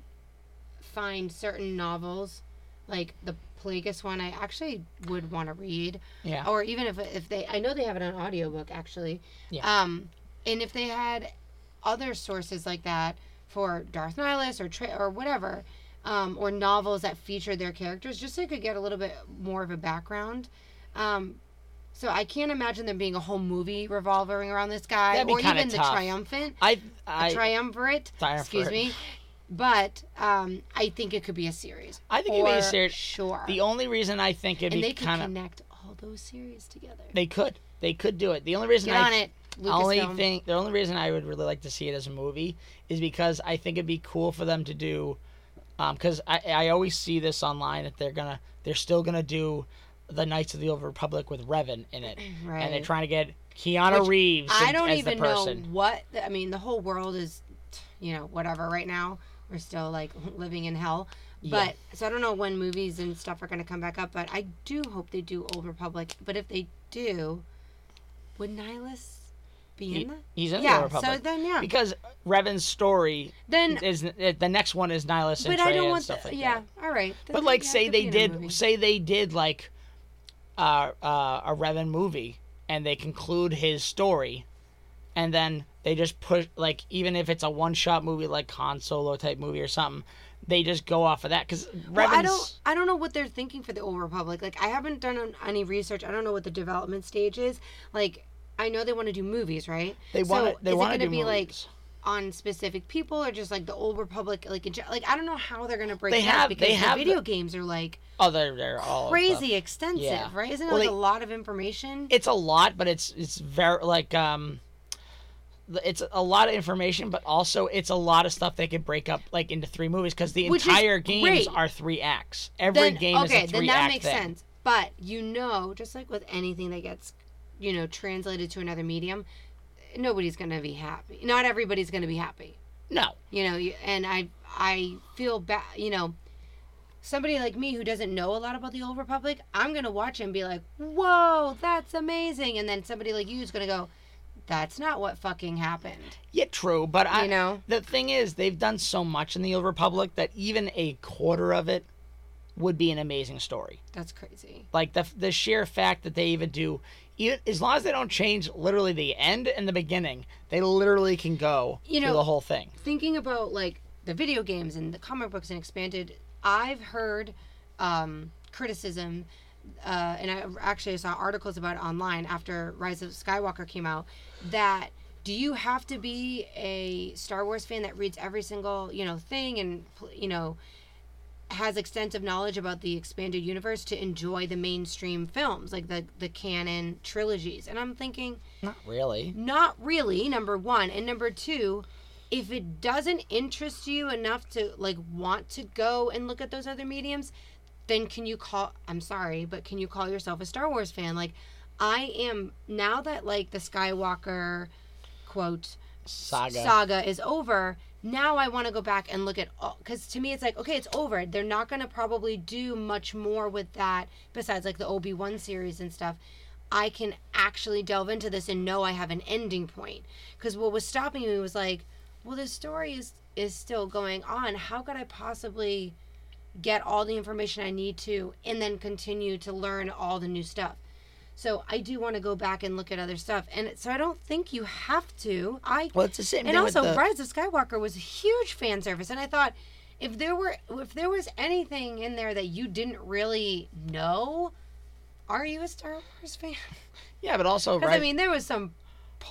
[0.80, 2.42] find certain novels,
[2.88, 4.20] like the Plagueis one.
[4.20, 6.46] I actually would want to read, Yeah.
[6.46, 9.20] or even if if they, I know they have it on audiobook actually.
[9.50, 9.82] Yeah.
[9.82, 10.08] Um,
[10.46, 11.32] and if they had
[11.82, 13.16] other sources like that
[13.50, 15.64] for Darth Nihilus or tra- or whatever,
[16.04, 19.14] um, or novels that feature their characters, just so you could get a little bit
[19.42, 20.48] more of a background.
[20.94, 21.34] Um,
[21.92, 25.68] so I can't imagine there being a whole movie revolving around this guy, or even
[25.68, 25.92] the tough.
[25.92, 28.12] triumphant I I triumvirate.
[28.22, 28.92] Excuse me.
[29.52, 32.00] But um, I think it could be a series.
[32.08, 32.94] I think it'd be a series.
[32.94, 33.42] Sure.
[33.48, 36.20] the only reason I think it'd and be they could kind of connect all those
[36.20, 37.02] series together.
[37.12, 38.44] they could they could do it.
[38.44, 40.16] The only reason Get I on it, The only Lucasfilm.
[40.16, 42.56] thing, the only reason I would really like to see it as a movie
[42.88, 45.16] is because I think it'd be cool for them to do,
[45.78, 49.66] um, because I I always see this online that they're gonna they're still gonna do
[50.08, 52.18] the Knights of the Old Republic with Revan in it,
[52.48, 56.02] and they're trying to get Keanu Which Reeves I don't even the know what.
[56.22, 57.42] I mean, the whole world is,
[58.00, 59.18] you know, whatever right now.
[59.50, 61.08] We're still like living in hell.
[61.42, 61.66] Yeah.
[61.66, 64.12] But so I don't know when movies and stuff are going to come back up.
[64.12, 66.14] But I do hope they do Old Republic.
[66.24, 67.42] But if they do,
[68.38, 69.19] would Nihilus
[69.80, 70.18] be He- in that?
[70.34, 70.76] he's in the yeah.
[70.76, 71.60] Old Republic So then, yeah.
[71.60, 75.90] because Revan's story then is the next one is Nihilus and But I don't and
[75.90, 76.60] want stuff the, like yeah.
[76.76, 76.84] that.
[76.84, 77.16] All right.
[77.26, 79.70] Then But like, yeah, say they be in a did, say they did like
[80.56, 82.38] uh, uh, a Revan movie,
[82.68, 84.44] and they conclude his story,
[85.16, 89.16] and then they just push like even if it's a one-shot movie like Han Solo
[89.16, 90.04] type movie or something,
[90.46, 92.58] they just go off of that because Well, I don't.
[92.66, 94.42] I don't know what they're thinking for the Old Republic.
[94.42, 96.04] Like, I haven't done any research.
[96.04, 97.60] I don't know what the development stage is.
[97.92, 98.26] Like,
[98.60, 99.96] I know they want to do movies, right?
[100.12, 100.64] They So want to.
[100.64, 101.52] They is it want to do be like
[102.04, 104.46] on specific people, or just like the Old Republic?
[104.48, 106.78] Like, in, like I don't know how they're gonna break They have- because they the
[106.80, 110.28] have video the- games are like Oh, they're they're all crazy extensive, Yeah.
[110.32, 110.52] right?
[110.52, 112.06] Isn't it Well, like they- a lot of information?
[112.10, 114.60] It's a lot, but it's it's very like um.
[115.84, 119.08] It's a lot of information, but also it's a lot of stuff they could break
[119.08, 121.48] up like into three movies because the Which entire games great.
[121.48, 122.50] are three acts.
[122.58, 124.16] Every then game okay, is a three then that act makes thing.
[124.16, 124.44] sense.
[124.64, 127.12] But you know, just like with anything that gets,
[127.60, 129.24] you know, translated to another medium,
[129.96, 131.20] nobody's gonna be happy.
[131.22, 132.56] Not everybody's gonna be happy.
[132.92, 134.26] No, you know and i
[134.58, 136.12] i feel bad you know
[137.00, 140.18] somebody like me who doesn't know a lot about the old republic i'm gonna watch
[140.20, 143.88] it and be like whoa that's amazing and then somebody like you is gonna go
[144.48, 147.62] that's not what fucking happened Yeah, true, but I You know?
[147.68, 151.54] the thing is they've done so much in the Old Republic that even a quarter
[151.54, 151.84] of it
[152.56, 153.78] would be an amazing story.
[153.92, 156.80] that's crazy Like the the sheer fact that they even do
[157.46, 161.37] as long as they don't change literally the end and the beginning, they literally can
[161.37, 162.70] go You through know- the whole thing.
[162.78, 167.35] thinking about like the video games and the comic books and expanded i've heard
[167.78, 169.26] um criticism
[169.85, 174.06] uh, and I actually saw articles about it online after Rise of Skywalker came out.
[174.50, 174.88] That
[175.22, 179.18] do you have to be a Star Wars fan that reads every single you know
[179.18, 179.85] thing and
[180.16, 180.56] you know
[181.52, 186.28] has extensive knowledge about the expanded universe to enjoy the mainstream films like the the
[186.28, 187.66] canon trilogies?
[187.68, 189.32] And I'm thinking, Not really.
[189.36, 191.84] not really number one and number two
[192.30, 196.66] if it doesn't interest you enough to like want to go and look at those
[196.66, 197.32] other mediums
[197.88, 201.16] then can you call i'm sorry but can you call yourself a star wars fan
[201.16, 201.32] like
[201.80, 204.68] i am now that like the skywalker
[205.26, 206.52] quote Saga.
[206.62, 210.20] saga is over now i want to go back and look at all because to
[210.20, 211.26] me it's like okay it's over.
[211.26, 215.80] They're not going to probably do much more with that besides like the obi-wan series
[215.80, 216.16] and stuff.
[216.72, 220.04] I can actually delve into this and know i have an ending point.
[220.38, 221.84] Because what was stopping me was like
[222.24, 224.54] well the story is is still going on.
[224.54, 225.94] How could i possibly
[226.60, 230.42] get all the information i need to and then continue to learn all the new
[230.42, 230.74] stuff
[231.40, 233.96] so i do want to go back and look at other stuff and so i
[233.96, 235.59] don't think you have to.
[235.64, 237.98] I Well, it's the same and thing with also the- rise of skywalker was a
[237.98, 239.55] huge fan service and i thought
[239.98, 244.53] if there were if there was anything in there that you didn't really know
[245.29, 246.55] are you a star wars fan?
[247.22, 247.96] Yeah, but also because right.
[247.98, 248.74] i mean there was some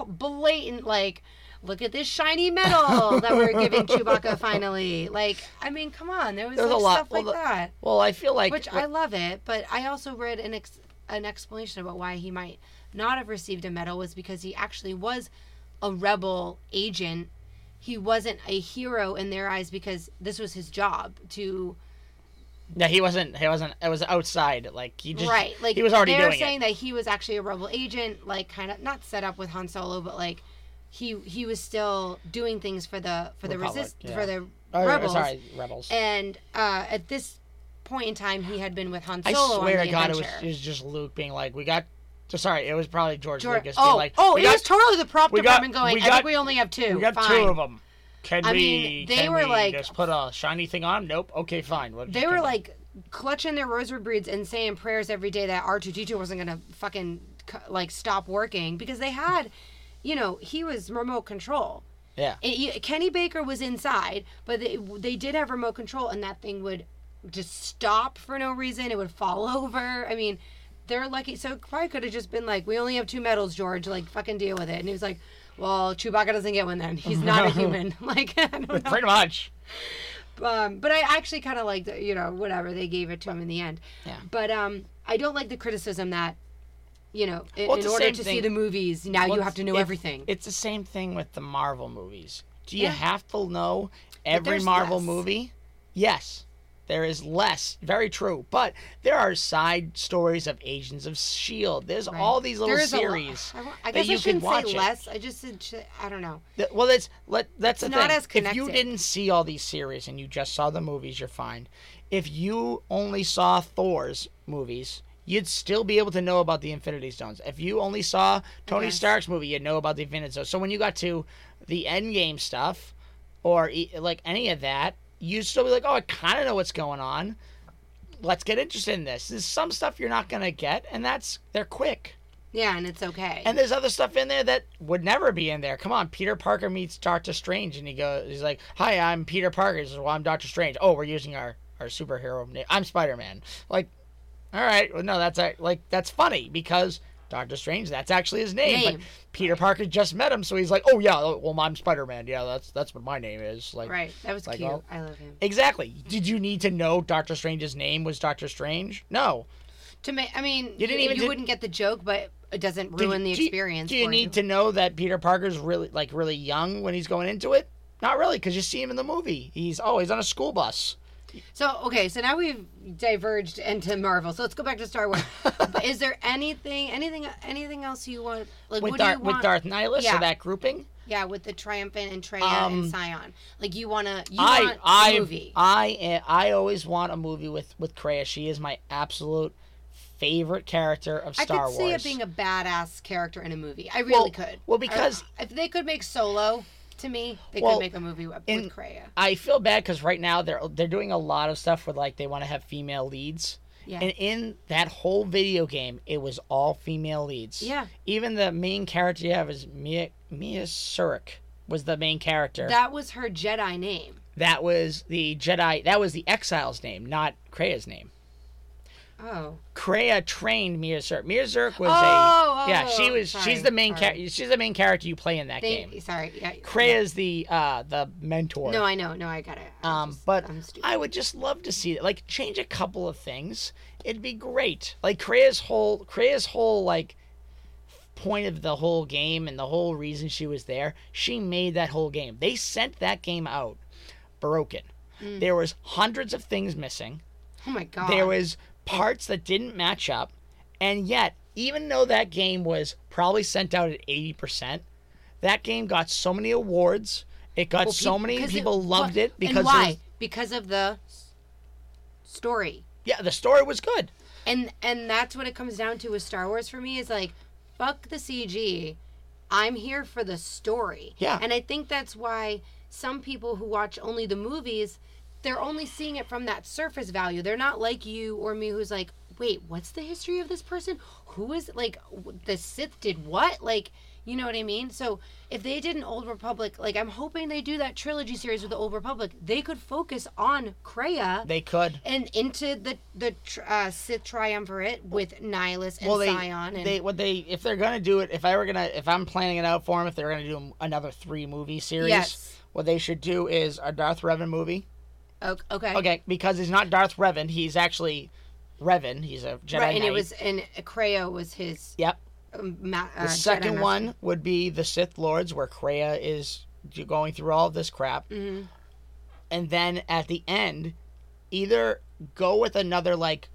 [0.07, 1.23] blatant like
[1.61, 5.09] look at this shiny medal that we're giving chewbacca finally.
[5.09, 7.99] Like i mean come on there was like a lot- stuff like the- that well,
[7.99, 11.81] I feel like which I love it, but I also read an ex- an explanation
[11.81, 12.59] about why he might
[12.93, 15.29] not have received a medal was because he actually was
[15.81, 17.29] a rebel agent
[17.79, 21.75] he wasn't a hero in their eyes because this was his job to
[22.75, 23.37] Yeah, he wasn't.
[23.37, 23.73] He wasn't.
[23.81, 24.67] It was outside.
[24.73, 25.29] Like he just.
[25.29, 26.65] right like he was already they were saying it.
[26.65, 29.67] that he was actually a rebel agent like kind of not set up with Han
[29.67, 30.43] Solo but like
[30.89, 34.15] he he was still doing things for the for the Republic, resist yeah.
[34.15, 35.87] for the Oh, rebels Sorry, rebels.
[35.89, 37.39] and uh, at this
[37.89, 40.15] point in time he had been with Han I Solo swear on to God, it
[40.15, 41.85] was, it was just Luke being like, "We got."
[42.29, 44.97] So sorry, it was probably George, George- Lucas oh, like, oh, it got, was totally
[44.97, 45.95] the prop we got- department going.
[45.95, 46.95] we I got- think we only have two.
[46.95, 47.29] we got Fine.
[47.29, 47.81] two of them.
[48.21, 48.57] Can I we?
[48.57, 51.07] mean, they were we like- just put a shiny thing on?
[51.07, 51.31] Nope.
[51.35, 51.95] Okay, fine.
[51.95, 52.77] What, They were we- like
[53.09, 56.39] clutching their rosary beads and saying prayers every day that R two D two wasn't
[56.39, 57.19] gonna fucking
[57.67, 59.49] like stop working because they had,
[60.03, 61.83] you know, he was remote control.
[62.15, 62.35] yeah.
[62.43, 66.61] It, Kenny Baker was inside, but they they did have remote control, and that thing
[66.61, 66.85] would
[67.29, 68.91] just stop for no reason.
[68.91, 70.07] It would fall over.
[70.07, 70.37] I mean,
[70.87, 71.35] they're lucky.
[71.35, 73.87] So it probably could have just been like, "We only have two medals, George.
[73.87, 75.19] Like, fucking deal with it." And he was like,
[75.57, 76.97] "Well, Chewbacca doesn't get one then.
[76.97, 78.79] He's not a human." like, I don't know.
[78.79, 79.51] Pretty much.
[80.41, 83.41] Um, but I actually kind of liked, you know, whatever they gave it to him
[83.41, 83.81] in the end.
[84.05, 84.15] Yeah.
[84.31, 86.37] But um, I don't like the criticism that,
[87.11, 89.43] you know, in, Well, it's in order to thing- see the movies, now Well, you
[89.43, 90.23] have to know everything.
[90.27, 92.43] It's the same thing with the Marvel movies.
[92.67, 92.91] Do you Yeah.
[92.91, 93.91] have to know
[94.23, 95.05] every Marvel less.
[95.05, 95.51] movie?
[95.93, 96.45] Yes.
[96.89, 97.77] There is less.
[97.81, 98.45] Very true.
[98.49, 98.73] But
[99.03, 101.85] there are side stories of Agents of S.H.I.E.L.D.
[101.87, 102.19] There's Right.
[102.19, 103.53] all these little There is a lo- series.
[103.55, 104.77] I, I that guess you I shouldn't watch say it.
[104.77, 105.07] less.
[105.07, 106.41] I just said, I don't know.
[106.57, 108.17] Th- Well, that's let that's the not thing.
[108.17, 111.29] as if you didn't see all these series and you just saw the movies, you're
[111.29, 111.67] fine.
[112.11, 117.11] If you only saw Thor's movies, you'd still be able to know about the Infinity
[117.11, 117.39] Stones.
[117.45, 118.95] If you only saw Tony Yes.
[118.95, 120.49] Stark's movie, you'd know about the Infinity Stones.
[120.49, 121.23] So when you got to
[121.67, 122.95] the Endgame stuff,
[123.43, 126.71] or like any of that, you'd still be like, "Oh, I kind of know what's
[126.71, 127.35] going on.
[128.21, 131.65] Let's get interested in this." There's some stuff you're not gonna get, and that's they're
[131.65, 132.15] quick.
[132.51, 133.43] Yeah, and it's okay.
[133.45, 135.77] And there's other stuff in there that would never be in there.
[135.77, 139.51] Come on, Peter Parker meets Doctor Strange, and he goes, he's like, "Hi, I'm Peter
[139.51, 142.65] Parker." He says, "Well, I'm Doctor Strange." Oh, we're using our our superhero name.
[142.69, 143.41] I'm Spider Man.
[143.69, 143.87] Like,
[144.53, 148.79] all right, well, no, that's like that's funny because Doctor Strange, that's actually his name.
[148.79, 148.93] Name.
[148.97, 152.05] But Peter Parker just met him, so he's like, "Oh yeah, oh, well, I'm Spider
[152.05, 152.27] Man.
[152.27, 154.11] Yeah, that's that's what my name is." Like, right.
[154.23, 154.69] That was like, cute.
[154.69, 155.33] well- I love him.
[155.41, 155.95] exactly.
[156.07, 159.05] Did you need to know Doctor Strange's name was Doctor Strange?
[159.09, 159.45] No.
[160.03, 162.61] To me, I mean, you, didn't even you did- wouldn't get the joke, but it
[162.61, 163.89] doesn't you- ruin the do you- experience.
[163.89, 167.29] Do you need to know that Peter Parker's really like really young when he's going
[167.29, 167.69] into it?
[168.01, 169.51] Not really, because you see him in the movie.
[169.53, 170.95] He's oh, he's on a school bus.
[171.53, 172.65] So okay, so now we've
[172.97, 174.33] diverged into Marvel.
[174.33, 175.21] So let's go back to Star Wars.
[175.83, 178.47] Is there anything, anything, anything else you want?
[178.69, 179.35] Like, With what do Darth you want?
[179.37, 180.13] with Darth Nihilus, Yeah.
[180.13, 180.85] so that grouping.
[181.07, 183.33] Yeah, with the triumvirate and Traya Um, and Sion.
[183.59, 185.51] Like you wanna, you I want I a movie.
[185.55, 188.25] I I always want a movie with with Kreia.
[188.25, 189.53] She is my absolute
[190.17, 191.61] favorite character of Star Wars.
[191.61, 192.01] I could see Wars.
[192.01, 193.89] it being a badass character in a movie.
[193.93, 194.59] I really Well- could.
[194.67, 196.65] well, because- I- if they could make Solo,
[196.99, 199.03] to me, they Well, could make a movie with, with Kreia.
[199.17, 202.15] I feel bad because right now they're they're doing a lot of stuff with like
[202.17, 203.59] they want to have female leads.
[203.85, 203.99] Yeah.
[204.01, 207.63] And in that whole video game, it was all female leads.
[207.63, 207.87] Yeah.
[208.05, 212.67] Even the main character you have is Mia Mia Surik was the main character.
[212.67, 214.15] That was her Jedi name.
[214.37, 215.83] That was the Jedi.
[215.83, 218.11] That was the Exile's name, not Kreia's name.
[219.21, 219.57] Oh.
[219.75, 221.25] Kreia trained Mia Surik.
[221.25, 222.87] Mia Surik was Oh, a oh, yeah.
[222.87, 223.31] She oh, was.
[223.31, 224.29] sorry, she's the main character.
[224.29, 225.99] She's the main character you play in that They, game.
[225.99, 226.31] sorry.
[226.35, 226.53] Yeah.
[226.63, 228.71] Kreia's the uh the mentor.
[228.71, 229.13] No, I know.
[229.15, 229.63] No, I got it.
[229.83, 230.49] I'm Um, just- but.
[230.83, 232.03] I would just love to see it.
[232.03, 233.73] Like, change a couple of things.
[234.05, 234.95] It'd be great.
[235.03, 237.15] Like Kreia's whole, Kreia's whole like
[238.15, 240.93] point of the whole game and the whole reason she was there.
[241.11, 242.37] She made that whole game.
[242.39, 243.77] They sent that game out
[244.39, 244.81] broken.
[245.21, 245.39] Mm.
[245.41, 247.21] There was hundreds of things missing.
[247.67, 248.09] oh my god.
[248.09, 248.55] There was
[248.97, 250.31] parts that didn't match up,
[250.81, 254.83] and yet, even though that game was probably sent out at eighty percent,
[255.41, 257.25] that game got so many awards.
[257.55, 259.97] It got Well, so many people loved what- it because and it was- why?
[260.17, 260.99] Because of the
[262.23, 262.83] story.
[263.05, 264.11] Yeah, the story was good.
[264.45, 267.33] and and that's what it comes down to with Star Wars for me is like
[267.77, 268.95] fuck the CG.
[269.51, 271.15] I'm here for the story.
[271.17, 271.39] Yeah.
[271.41, 274.99] And I think that's why some people who watch only the movies,
[275.41, 277.41] they're only seeing it from that surface value.
[277.41, 280.99] They're not like you or me who's like, "Wait, what's the history of this person?
[281.27, 281.97] Who is like
[282.45, 283.91] the Sith did what?" Like,
[284.25, 284.89] you know what I mean?
[284.91, 288.61] So, if they did an Old Republic, like I'm hoping they do that trilogy series
[288.61, 291.99] with the Old Republic, they could focus on Kreia They could.
[292.05, 293.33] and into the the
[293.67, 297.77] uh, Sith triumvirate with Nihilus and well, they, Sion and they what they if they're
[297.77, 298.29] gonna do it.
[298.31, 300.73] If I were gonna, if I'm planning it out for them, if they're gonna do
[300.81, 302.55] another three movie series, Yes.
[302.73, 304.85] what they should do is a Darth Revan movie.
[305.41, 307.49] Okay Okay, because he's not Darth Revan.
[307.49, 308.29] He's actually
[308.81, 309.23] Revan.
[309.23, 310.07] He's a Jedi right and Knight.
[310.07, 312.17] it was and Kreia was his Yep.
[312.59, 313.81] um, ma- uh, The Jedi second master.
[313.83, 316.65] one would be the Sith Lords, where Kreia is
[317.07, 318.63] going through all of this crap, Mm-hmm.
[319.51, 320.93] and then at the end,
[321.51, 322.01] either
[322.35, 323.49] go with another like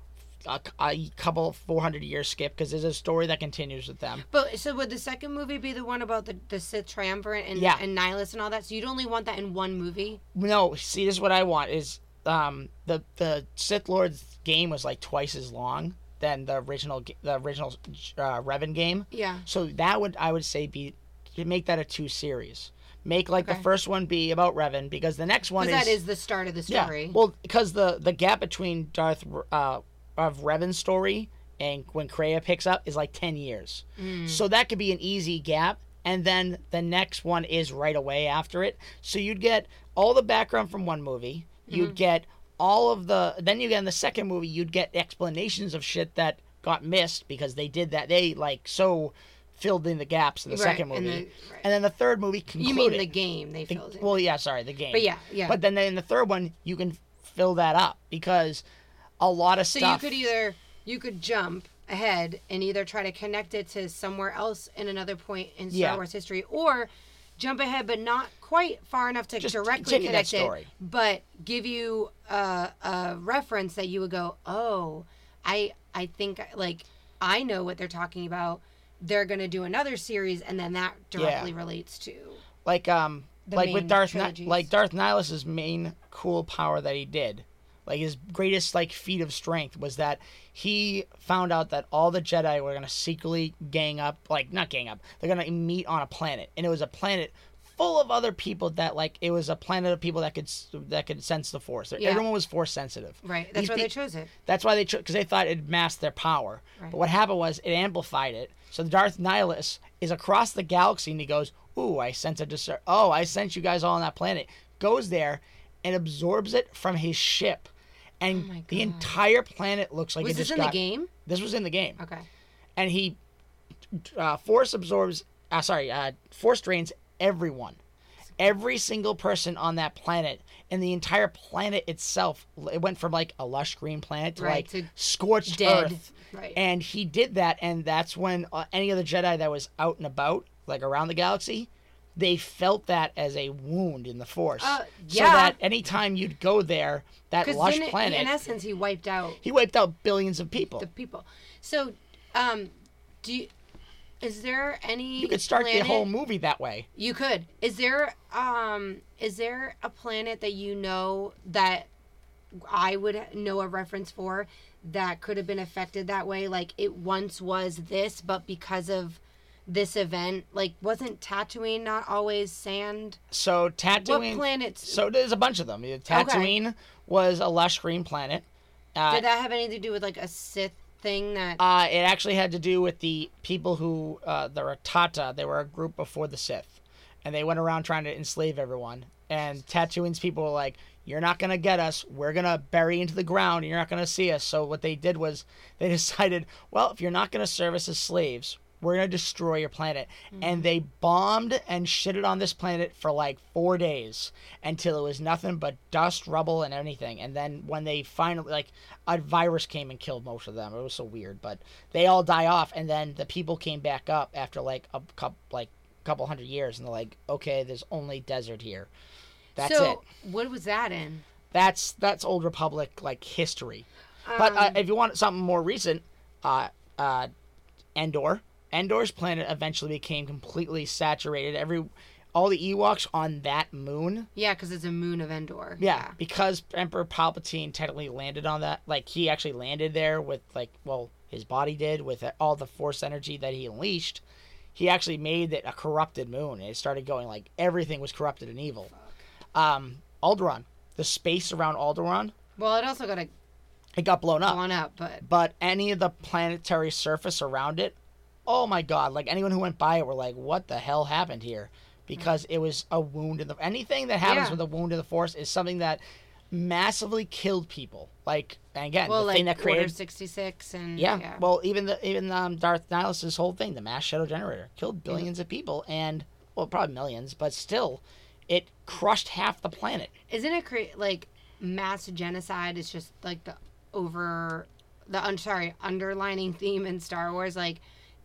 [0.46, 4.24] a, a couple 400 year skip because there's a story that continues with them.
[4.30, 7.58] But so would the second movie be the one about the, the Sith triumvirate and
[7.58, 7.76] Yeah.
[7.80, 8.64] and Nihilus and all that?
[8.64, 10.20] So you'd only want that in one movie?
[10.34, 14.84] No, see, this is what I want is um the the Sith Lord's game was
[14.84, 17.74] like twice as long than the original the original
[18.16, 19.06] uh, Revan game.
[19.10, 19.38] Yeah.
[19.44, 20.94] So that would I would say be
[21.36, 22.70] to make that a two series.
[23.06, 25.92] Make like the first one be about Revan because the next one Because is that
[25.92, 27.04] is the start of the story.
[27.06, 27.10] yeah.
[27.12, 29.22] Well, because the the gap between Darth
[29.52, 29.80] uh
[30.16, 31.28] of Revan's story
[31.60, 33.84] and when Kreia picks up is like ten years.
[34.00, 34.28] Mm.
[34.28, 35.78] So that could be an easy gap.
[36.04, 38.76] And then the next one is right away after it.
[39.00, 41.46] So you'd get all the background from one movie.
[41.66, 41.94] You'd Mm-hmm.
[41.94, 42.26] get
[42.60, 43.34] all of the.
[43.40, 47.26] Then you get in the second movie, you'd get explanations of shit that got missed
[47.28, 48.08] because they did that.
[48.08, 49.12] They like so
[49.56, 51.16] filled in the gaps in the Right, second and movie.
[51.50, 51.60] right.
[51.62, 52.68] And then the third movie concluded.
[52.68, 54.00] you mean the game they The- filled in?
[54.02, 54.92] well, yeah, sorry, the game.
[54.92, 55.46] But yeah, yeah.
[55.48, 58.62] But then in the third one, you can fill that up because
[59.20, 60.02] a lot of so stuff.
[60.02, 60.54] you could either
[60.84, 65.16] you could jump ahead and either try to connect it to somewhere else in another
[65.16, 65.94] point in Star Yeah.
[65.96, 66.88] Wars history, or
[67.38, 72.10] jump ahead but not quite far enough to Just directly connect it, but give you
[72.30, 75.04] a, a reference that you would go, oh,
[75.44, 76.84] I I think like
[77.20, 78.60] I know what they're talking about.
[79.00, 82.14] They're gonna do another series, and then that directly relates to.
[82.64, 87.04] like um The like with Darth Ni- like Darth Nihilus's main cool power that he
[87.04, 87.44] did.
[87.86, 90.18] Like his greatest like feat of strength was that
[90.52, 94.88] he found out that all the Jedi were gonna secretly gang up, like not gang
[94.88, 97.32] up, they're gonna meet on a planet, and it was a planet
[97.76, 100.50] full of other people that like it was a planet of people that could
[100.88, 101.92] that could sense the Force.
[101.98, 102.10] Yeah.
[102.10, 103.20] Everyone was Force sensitive.
[103.24, 103.52] Right.
[103.52, 104.28] That's These why pe- they chose it.
[104.46, 106.62] That's why they chose because they thought it masked their power.
[106.80, 106.90] Right.
[106.90, 108.50] But what happened was it amplified it.
[108.70, 112.80] So Darth Nihilus is across the galaxy and he goes, "Ooh, I sense a discer-
[112.86, 114.46] Oh, I sense you guys all on that planet."
[114.78, 115.40] Goes there
[115.82, 117.68] and absorbs it from his ship,
[118.24, 121.08] and Oh the entire planet looks like Was it this just in the game?
[121.26, 122.18] This was in the game, Okay.
[122.76, 123.16] and he
[124.16, 125.24] uh, force absorbs.
[125.50, 127.76] Uh, sorry, uh, force drains everyone.
[128.38, 133.32] Every single person on that planet and the entire planet itself, it went from like
[133.38, 135.92] a lush green planet to Right, like to scorched dead.
[135.92, 136.12] earth.
[136.32, 136.52] Right.
[136.56, 139.98] And he did that, and that's when uh, any of the Jedi that was out
[139.98, 141.68] and about, like around the galaxy,
[142.16, 144.62] they felt that as a wound in the Force.
[144.64, 145.32] Uh, So yeah.
[145.32, 149.50] that anytime you'd go there, that lush in, planet, in essence, he wiped out he
[149.50, 150.80] wiped out billions of people.
[150.80, 151.24] the people.
[151.60, 151.92] So,
[152.34, 152.70] um,
[153.22, 153.48] do you,
[154.20, 155.18] is there any?
[155.18, 156.86] you could start planet, the whole movie that way.
[156.96, 157.46] You could.
[157.60, 161.86] Is there um is there a planet that you know that
[162.70, 164.46] I would know a reference for
[164.92, 166.46] that could have been affected that way?
[166.48, 169.18] Like it once was this, but because of
[169.66, 173.18] this event, like wasn't Tatooine not always sand?
[173.30, 174.36] So What Tatooine.
[174.36, 174.88] planets?
[174.90, 175.82] So there's a bunch of them.
[175.82, 176.74] Tatooine
[177.06, 178.44] was a lush green planet.
[178.96, 181.56] Uh, did that have anything to do with like a Sith thing that?
[181.60, 185.60] Uh, it actually had to do with the people who, uh, the Rakata, they were
[185.60, 186.80] a group before the Sith.
[187.24, 189.06] And they went around trying to enslave everyone.
[189.30, 192.04] And Tatooine's people were like, You're not going to get us.
[192.04, 194.44] We're going to bury into the ground and you're not going to see us.
[194.44, 195.44] So what they did was
[195.78, 199.56] they decided, Well, if you're not going to serve us as slaves, we're to destroy
[199.56, 200.06] your planet.
[200.40, 204.30] And they bombed and shitted on this planet for like four days
[204.62, 207.20] until it was nothing but dust, rubble, and anything.
[207.20, 208.68] And then when they finally, like,
[209.08, 210.74] a virus came and killed most of them.
[210.74, 211.42] It was so weird.
[211.42, 211.58] But
[211.92, 212.72] they all die off.
[212.76, 215.70] And then the people came back up after like a couple, like,
[216.04, 216.78] couple hundred years.
[216.78, 218.86] And they're like, okay, there's only desert here.
[219.56, 220.30] That's so it.
[220.30, 221.22] what was that in?
[221.52, 223.86] That's that's Old Republic like history.
[224.26, 226.02] But uh, if you want something more recent,
[226.42, 226.68] uh,
[226.98, 227.28] uh,
[227.94, 228.40] Endor.
[228.74, 231.54] Endor's planet eventually became completely saturated.
[231.56, 231.84] Every,
[232.34, 234.26] all the Ewoks on that moon.
[234.34, 235.76] Yeah, because it's a moon of Endor.
[235.80, 238.80] Yeah, because Emperor Palpatine technically landed on that.
[238.86, 243.02] Like he actually landed there with like, well, his body did with all the Force
[243.02, 244.20] energy that he unleashed.
[244.72, 248.48] He actually made it a corrupted moon, and it started going like everything was corrupted
[248.48, 248.90] and evil.
[249.54, 250.64] Um, Alderaan,
[250.96, 253.28] the space around Alderaan, Well, it also got a
[253.96, 254.54] it got blown up.
[254.56, 257.94] blown up, but but any of the planetary surface around it,
[258.46, 259.12] oh my god!
[259.12, 261.70] Like anyone who went by it were like, "What the hell happened here?"
[262.06, 264.50] Because it was a wound in the anything that happens Yeah.
[264.52, 266.00] with a wound in the force is something that
[266.50, 268.10] massively killed people.
[268.26, 269.90] Like and again, well, the like thing that created.
[269.94, 274.04] sixty six and Yeah, well, even the even um, Darth Nihilus's whole thing, the mass
[274.04, 276.24] shadow generator, killed billions of people, and
[276.54, 278.02] well, probably millions, but still,
[278.48, 280.10] it crushed half the planet.
[280.30, 281.28] Isn't it cra- like
[281.60, 283.54] mass genocide is just like the
[283.92, 284.66] over
[285.08, 287.80] the I'm sorry underlining theme in Star Wars like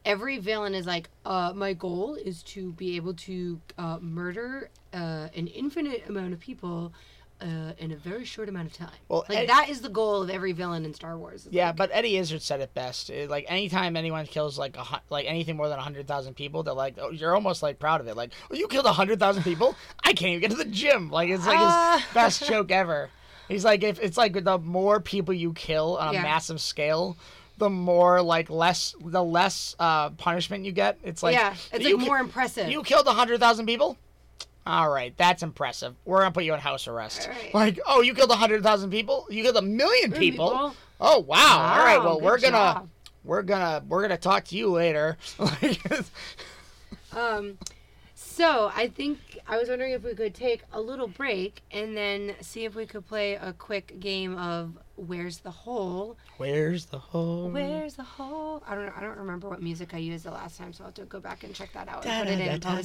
[0.05, 5.27] every villain is like, uh, my goal is to be able to uh, murder uh,
[5.35, 6.93] an infinite amount of people
[7.41, 8.89] uh, in a very short amount of time.
[9.07, 11.47] Well, like Ed- that is the goal of every villain in Star Wars.
[11.49, 13.09] Yeah, like, but Eddie Izzard said it best.
[13.09, 16.63] It- like anytime anyone kills like a hu- like anything more than hundred thousand people,
[16.63, 18.17] they're like, oh, you're almost like proud of it.
[18.17, 19.75] Like, oh, you killed hundred thousand people?
[20.03, 21.09] I can't even get to the gym.
[21.11, 22.03] Like it's like Ah.
[22.03, 23.09] his best joke ever.
[23.47, 26.23] He's like, if it's like the more people you kill on a Yeah.
[26.23, 27.15] massive scale,
[27.59, 30.97] the more like less the less uh, punishment you get.
[31.03, 32.69] It's like yeah, it's like ki- more impressive.
[32.69, 33.97] You killed hundred thousand people.
[34.65, 35.95] All right, that's impressive.
[36.05, 37.27] We're gonna put you in house arrest.
[37.27, 37.53] Right.
[37.53, 39.27] Like, oh, you killed hundred thousand people.
[39.29, 40.49] You killed a million people.
[40.49, 40.75] people.
[41.01, 41.75] Oh wow!
[41.77, 42.89] All right, well we're gonna job.
[43.23, 45.17] we're gonna we're gonna talk to you later.
[47.11, 47.57] Um,
[48.13, 52.35] so I think I was wondering if we could take a little break and then
[52.41, 54.77] see if we could play a quick game of
[55.07, 56.17] Where's the Hole.
[56.37, 57.49] Where's the hole?
[57.49, 58.61] Where's the hole?
[58.67, 58.93] I don't know.
[58.95, 61.19] I don't remember what music I used the last time, so I'll have to go
[61.19, 62.83] back and check that out and put it in post.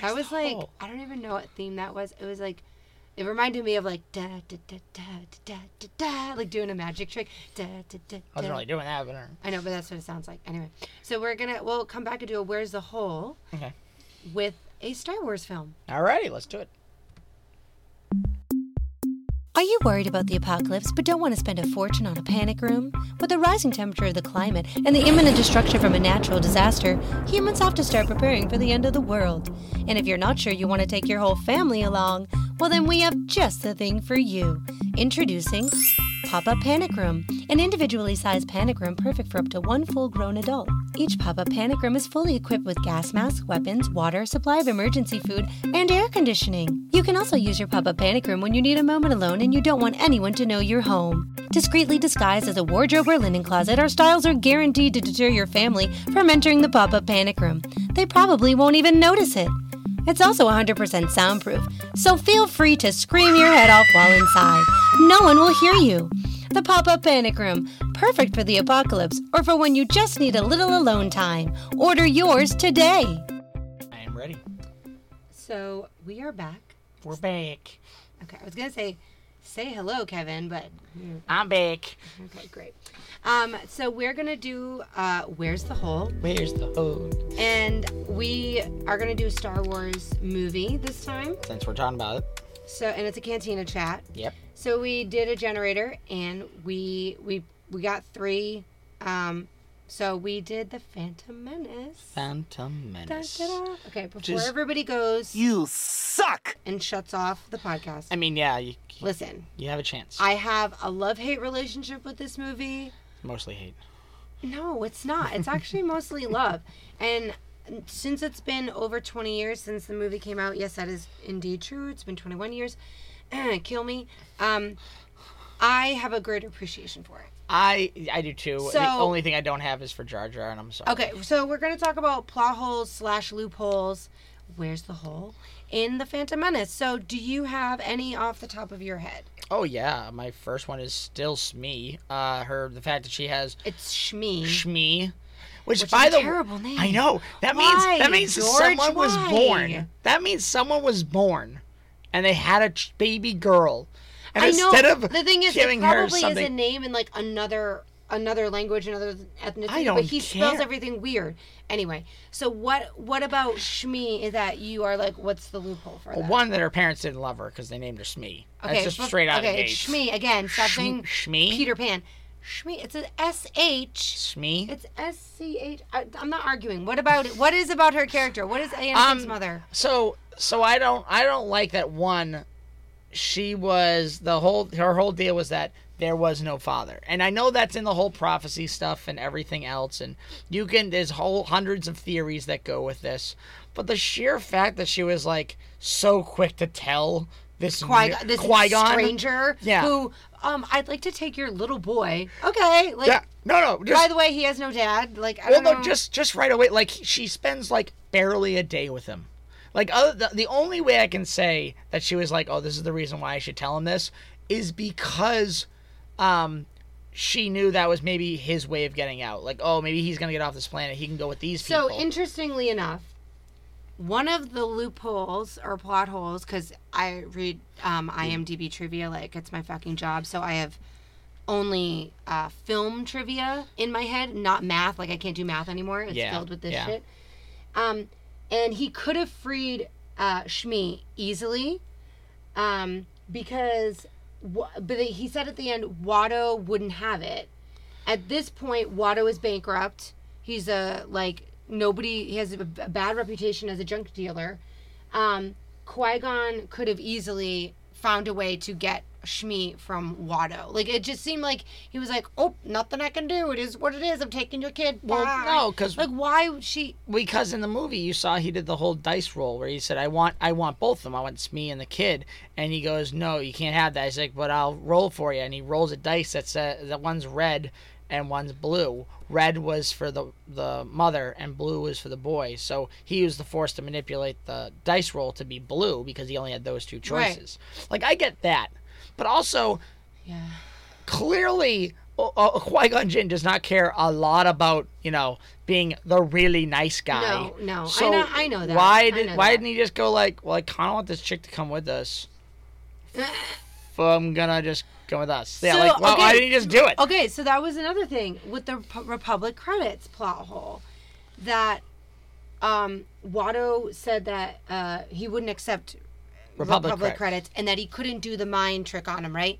[0.00, 2.14] That was like I don't even know what theme that was.
[2.20, 2.62] It was like
[3.16, 5.02] it reminded me of like da da da da
[5.44, 7.28] da da da like doing a magic trick.
[7.54, 10.04] Da, da, da, I wasn't really doing that, but I know, but that's what it
[10.04, 10.38] sounds like.
[10.46, 10.70] Anyway,
[11.02, 13.72] so we're gonna we'll come back and do a Where's the Hole okay.
[14.32, 15.74] with a Star Wars film.
[15.88, 16.68] Alrighty, let's do it.
[19.58, 22.22] Are you worried about the apocalypse but don't want to spend a fortune on a
[22.22, 22.92] panic room?
[23.20, 26.94] With the rising temperature of the climate and the imminent destruction from a natural disaster,
[27.26, 29.50] humans have to start preparing for the end of the world.
[29.88, 32.28] And if you're not sure you want to take your whole family along,
[32.58, 34.62] well, then we have just the thing for you.
[34.96, 35.68] Introducing
[36.24, 40.08] Pop Up Panic Room, an individually sized panic room perfect for up to one full
[40.08, 40.68] grown adult.
[40.96, 44.68] Each pop up panic room is fully equipped with gas masks, weapons, water, supply of
[44.68, 46.88] emergency food, and air conditioning.
[46.92, 49.40] You can also use your pop up panic room when you need a moment alone
[49.40, 51.34] and you don't want anyone to know you're home.
[51.52, 55.46] Discreetly disguised as a wardrobe or linen closet, our styles are guaranteed to deter your
[55.46, 57.62] family from entering the pop up panic room.
[57.92, 59.48] They probably won't even notice it.
[60.08, 61.62] It's also 100% soundproof,
[61.94, 64.64] so feel free to scream your head off while inside.
[65.00, 66.10] No one will hear you.
[66.50, 70.34] The Pop Up Panic Room, perfect for the apocalypse or for when you just need
[70.34, 71.54] a little alone time.
[71.76, 73.22] Order yours today.
[73.92, 74.38] I am ready.
[75.30, 76.76] So we are back.
[77.04, 77.78] We're back.
[78.22, 78.96] Okay, I was gonna say
[79.42, 80.64] say hello, Kevin, but
[81.28, 81.96] I'm back.
[82.24, 82.74] okay, great.
[83.24, 86.12] Um, so we're gonna do uh, Where's the Hole?
[86.20, 87.10] Where's the hole?
[87.38, 91.36] And we are gonna do a Star Wars movie this time.
[91.46, 92.42] Since we're talking about it.
[92.66, 94.02] So and it's a cantina chat.
[94.14, 94.34] Yep.
[94.54, 98.64] So we did a generator and we we we got three.
[99.00, 99.48] Um,
[99.90, 101.96] so we did the Phantom Menace.
[102.14, 103.38] Phantom Menace.
[103.38, 103.76] da, da.
[103.86, 106.56] Okay, before everybody goes You suck!
[106.66, 109.46] and shuts off the podcast, I mean, yeah, you, listen.
[109.56, 110.18] you have a chance.
[110.20, 112.92] I have a love hate relationship with this movie.
[113.22, 113.74] Mostly hate.
[114.42, 115.34] No, it's not.
[115.34, 116.60] It's actually mostly love.
[117.00, 117.34] And
[117.86, 121.60] since it's been over 20 years since the movie came out, yes, that is indeed
[121.62, 121.88] true.
[121.88, 122.76] It's been 21 years.
[123.64, 124.06] Kill me.
[124.40, 124.76] Um,
[125.60, 127.26] I have a great appreciation for it.
[127.50, 128.68] I I do too.
[128.72, 130.92] the only thing I don't have is for Jar Jar, and I'm sorry.
[130.92, 134.10] Okay, so we're going to talk about plot holes slash loopholes.
[134.56, 135.34] Where's the hole?
[135.70, 136.70] In the Phantom Menace.
[136.70, 139.24] So, do you have any off the top of your head?
[139.50, 141.98] Oh yeah, my first one is still Smee.
[142.08, 144.44] Uh, her the fact that she has It's Shmi.
[144.44, 145.12] Shmi,
[145.64, 146.78] which, Which by is a the terrible name.
[146.78, 148.46] I know that Why, means that means George?
[148.58, 149.88] someone was born.
[150.02, 151.60] That means someone was born,
[152.12, 153.86] and they had a ch- baby girl.
[154.34, 154.70] And I know.
[154.70, 158.86] instead of the thing is, it probably is a name in like another another language,
[158.86, 159.70] another ethnicity.
[159.70, 161.36] I don't but he spells everything weird.
[161.68, 166.10] Anyway, so what what about Shmi is that you are like, what's the loophole for
[166.10, 166.30] well, that?
[166.30, 168.46] one that her parents didn't love her because they named her Smee.
[168.62, 169.70] That's just straight out okay, of the gate.
[169.70, 170.48] Shmi again.
[170.48, 171.50] Stop saying Shmi?
[171.50, 172.02] Peter Pan.
[172.42, 172.82] Shmi.
[172.82, 173.90] It's an S H.
[173.94, 174.70] Shmi?
[174.70, 175.80] It's S C H.
[175.92, 176.86] I- I'm not arguing.
[176.86, 177.36] What about it?
[177.36, 178.46] What is about her character?
[178.46, 179.64] What is Anakin's Um, mother?
[179.72, 182.44] So so I don't I don't like that one.
[183.10, 187.30] She was the whole her whole deal was that there was no father, and I
[187.30, 190.16] know that's in the whole prophecy stuff and everything else, and
[190.48, 193.36] you can there's whole hundreds of theories that go with this,
[193.74, 197.28] but the sheer fact that she was like so quick to tell
[197.58, 199.82] this Qui this Qui-Gon, stranger Yeah.
[199.82, 202.28] who um I'd like to take your little boy.
[202.44, 205.18] Okay, like yeah, no, no, just, by the way, he has no dad.
[205.18, 206.68] Like I well, don't no, just just right away.
[206.68, 209.26] Like she spends like barely a day with him.
[209.74, 212.76] Like other, the, the only way I can say that she was like, oh, this
[212.76, 214.10] is the reason why I should tell him this,
[214.48, 215.66] is because,
[216.18, 216.66] um,
[217.12, 219.42] she knew that was maybe his way of getting out.
[219.44, 220.96] Like, oh, maybe he's gonna get off this planet.
[220.96, 221.88] He can go with these people.
[221.88, 223.02] So interestingly enough,
[223.96, 229.50] one of the loopholes or plot holes, because I read um, IMDb trivia like it's
[229.50, 230.78] my fucking job, so I have
[231.48, 234.98] only uh, film trivia in my head, not math.
[234.98, 236.02] Like I can't do math anymore.
[236.02, 236.86] It's Yeah, filled with this yeah.
[236.86, 237.02] shit.
[237.74, 238.08] Um,
[238.50, 239.88] and he could have freed
[240.18, 241.80] uh, Shmi easily,
[242.56, 244.06] um, because,
[244.42, 247.48] but he said at the end, Watto wouldn't have it.
[248.06, 250.14] At this point, Watto is bankrupt.
[250.42, 252.24] He's a like nobody.
[252.24, 254.58] He has a bad reputation as a junk dealer.
[255.12, 260.72] Um, Qui Gon could have easily found a way to get Shmi from Watto.
[260.72, 263.50] Like it just seemed like he was like, "Oh, nothing I can do.
[263.50, 264.20] It is what it is.
[264.20, 266.94] I'm taking your kid." Well, Bye." no, 'cause- like why she?
[267.10, 269.98] because in the movie you saw he did the whole dice roll where he said
[269.98, 272.24] I want I want both of them I want Smee and the kid
[272.56, 275.40] and he goes no you can't have that he's like but I'll roll for you
[275.40, 277.70] and he rolls a dice that's uh, that one's red
[278.10, 282.54] and one's blue red was for the the mother and blue was for the boy
[282.56, 286.36] so he used the force to manipulate the dice roll to be blue because he
[286.38, 287.34] only had those two Right.
[287.36, 287.58] choices
[287.90, 288.68] like I get that
[289.18, 289.78] but also
[290.24, 290.40] Yeah.
[291.04, 296.20] clearly uh, uh, Qui-Gon Jinn does not care a lot about you know being the
[296.22, 297.20] really nice guy.
[297.20, 298.74] No, no, I know- I know that.
[298.76, 299.50] Why did why that.
[299.58, 301.86] didn't he just go like, well, I kind of want this chick to come with
[301.88, 302.26] us.
[303.96, 305.60] So I'm gonna just go with us.
[305.60, 306.32] Yeah, So, like well, why okay.
[306.38, 306.94] didn't he just do it?
[307.00, 310.82] Okay, so that was another thing with the Republic credits plot hole
[311.36, 311.80] that
[312.62, 315.96] um, Watto said that uh, he wouldn't accept
[316.58, 317.48] Republic Republic, credits.
[317.48, 319.58] credits and that he couldn't do the mind trick on him, right?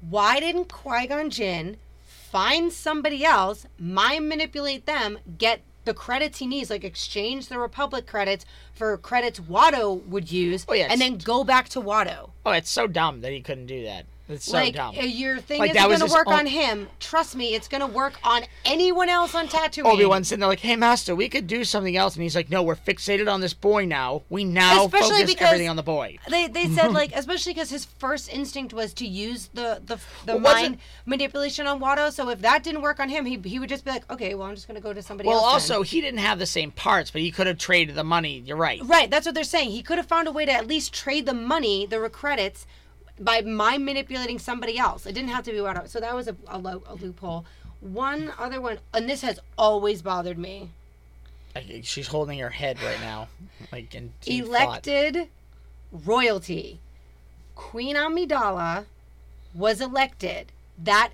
[0.00, 6.46] Why didn't Qui Gon Jinn find somebody else, mind manipulate them, get the credits he
[6.46, 8.44] needs, like exchange the Republic credits
[8.74, 12.30] for credits Watto would use, Oh, yeah, and then go back to Watto?
[12.44, 14.04] Oh, it's so dumb that he couldn't do that.
[14.28, 14.94] It's so like dumb.
[14.96, 16.88] uh, your thing Like, isn't going to work on him.
[17.00, 19.86] Trust me, it's going to work on anyone else on Tatooine.
[19.86, 22.50] Obi Wan's sitting there like, "Hey, Master, we could do something else," and he's like,
[22.50, 24.22] "No, we're fixated on this boy now.
[24.28, 27.84] We now Especially focus everything on the boy." They, they said like especially because his
[27.86, 32.12] first instinct was to use the the, the Well, mind manipulation on Watto.
[32.12, 34.48] So if that didn't work on him, he, he would just be like, okay, well
[34.48, 35.66] I'm just gonna go to somebody Well, else.
[35.68, 38.42] then." also he didn't have the same parts, but he could have traded the money.
[38.44, 38.80] You're right.
[38.84, 39.70] right, that's what they're saying.
[39.70, 42.66] He could have found a way to at least trade the money, the credits,
[43.20, 45.06] by my manipulating somebody else.
[45.06, 45.88] It didn't have to be Watto.
[45.88, 47.44] So that was a, a, lo- a loophole.
[47.80, 50.70] One other one, and this has always bothered me.
[51.54, 53.28] Like, She's holding her head right now,
[53.72, 54.52] like in deep thought.
[54.86, 55.28] elected
[55.92, 56.80] royalty.
[57.54, 58.86] Queen Amidala
[59.54, 60.52] was elected.
[60.82, 61.10] That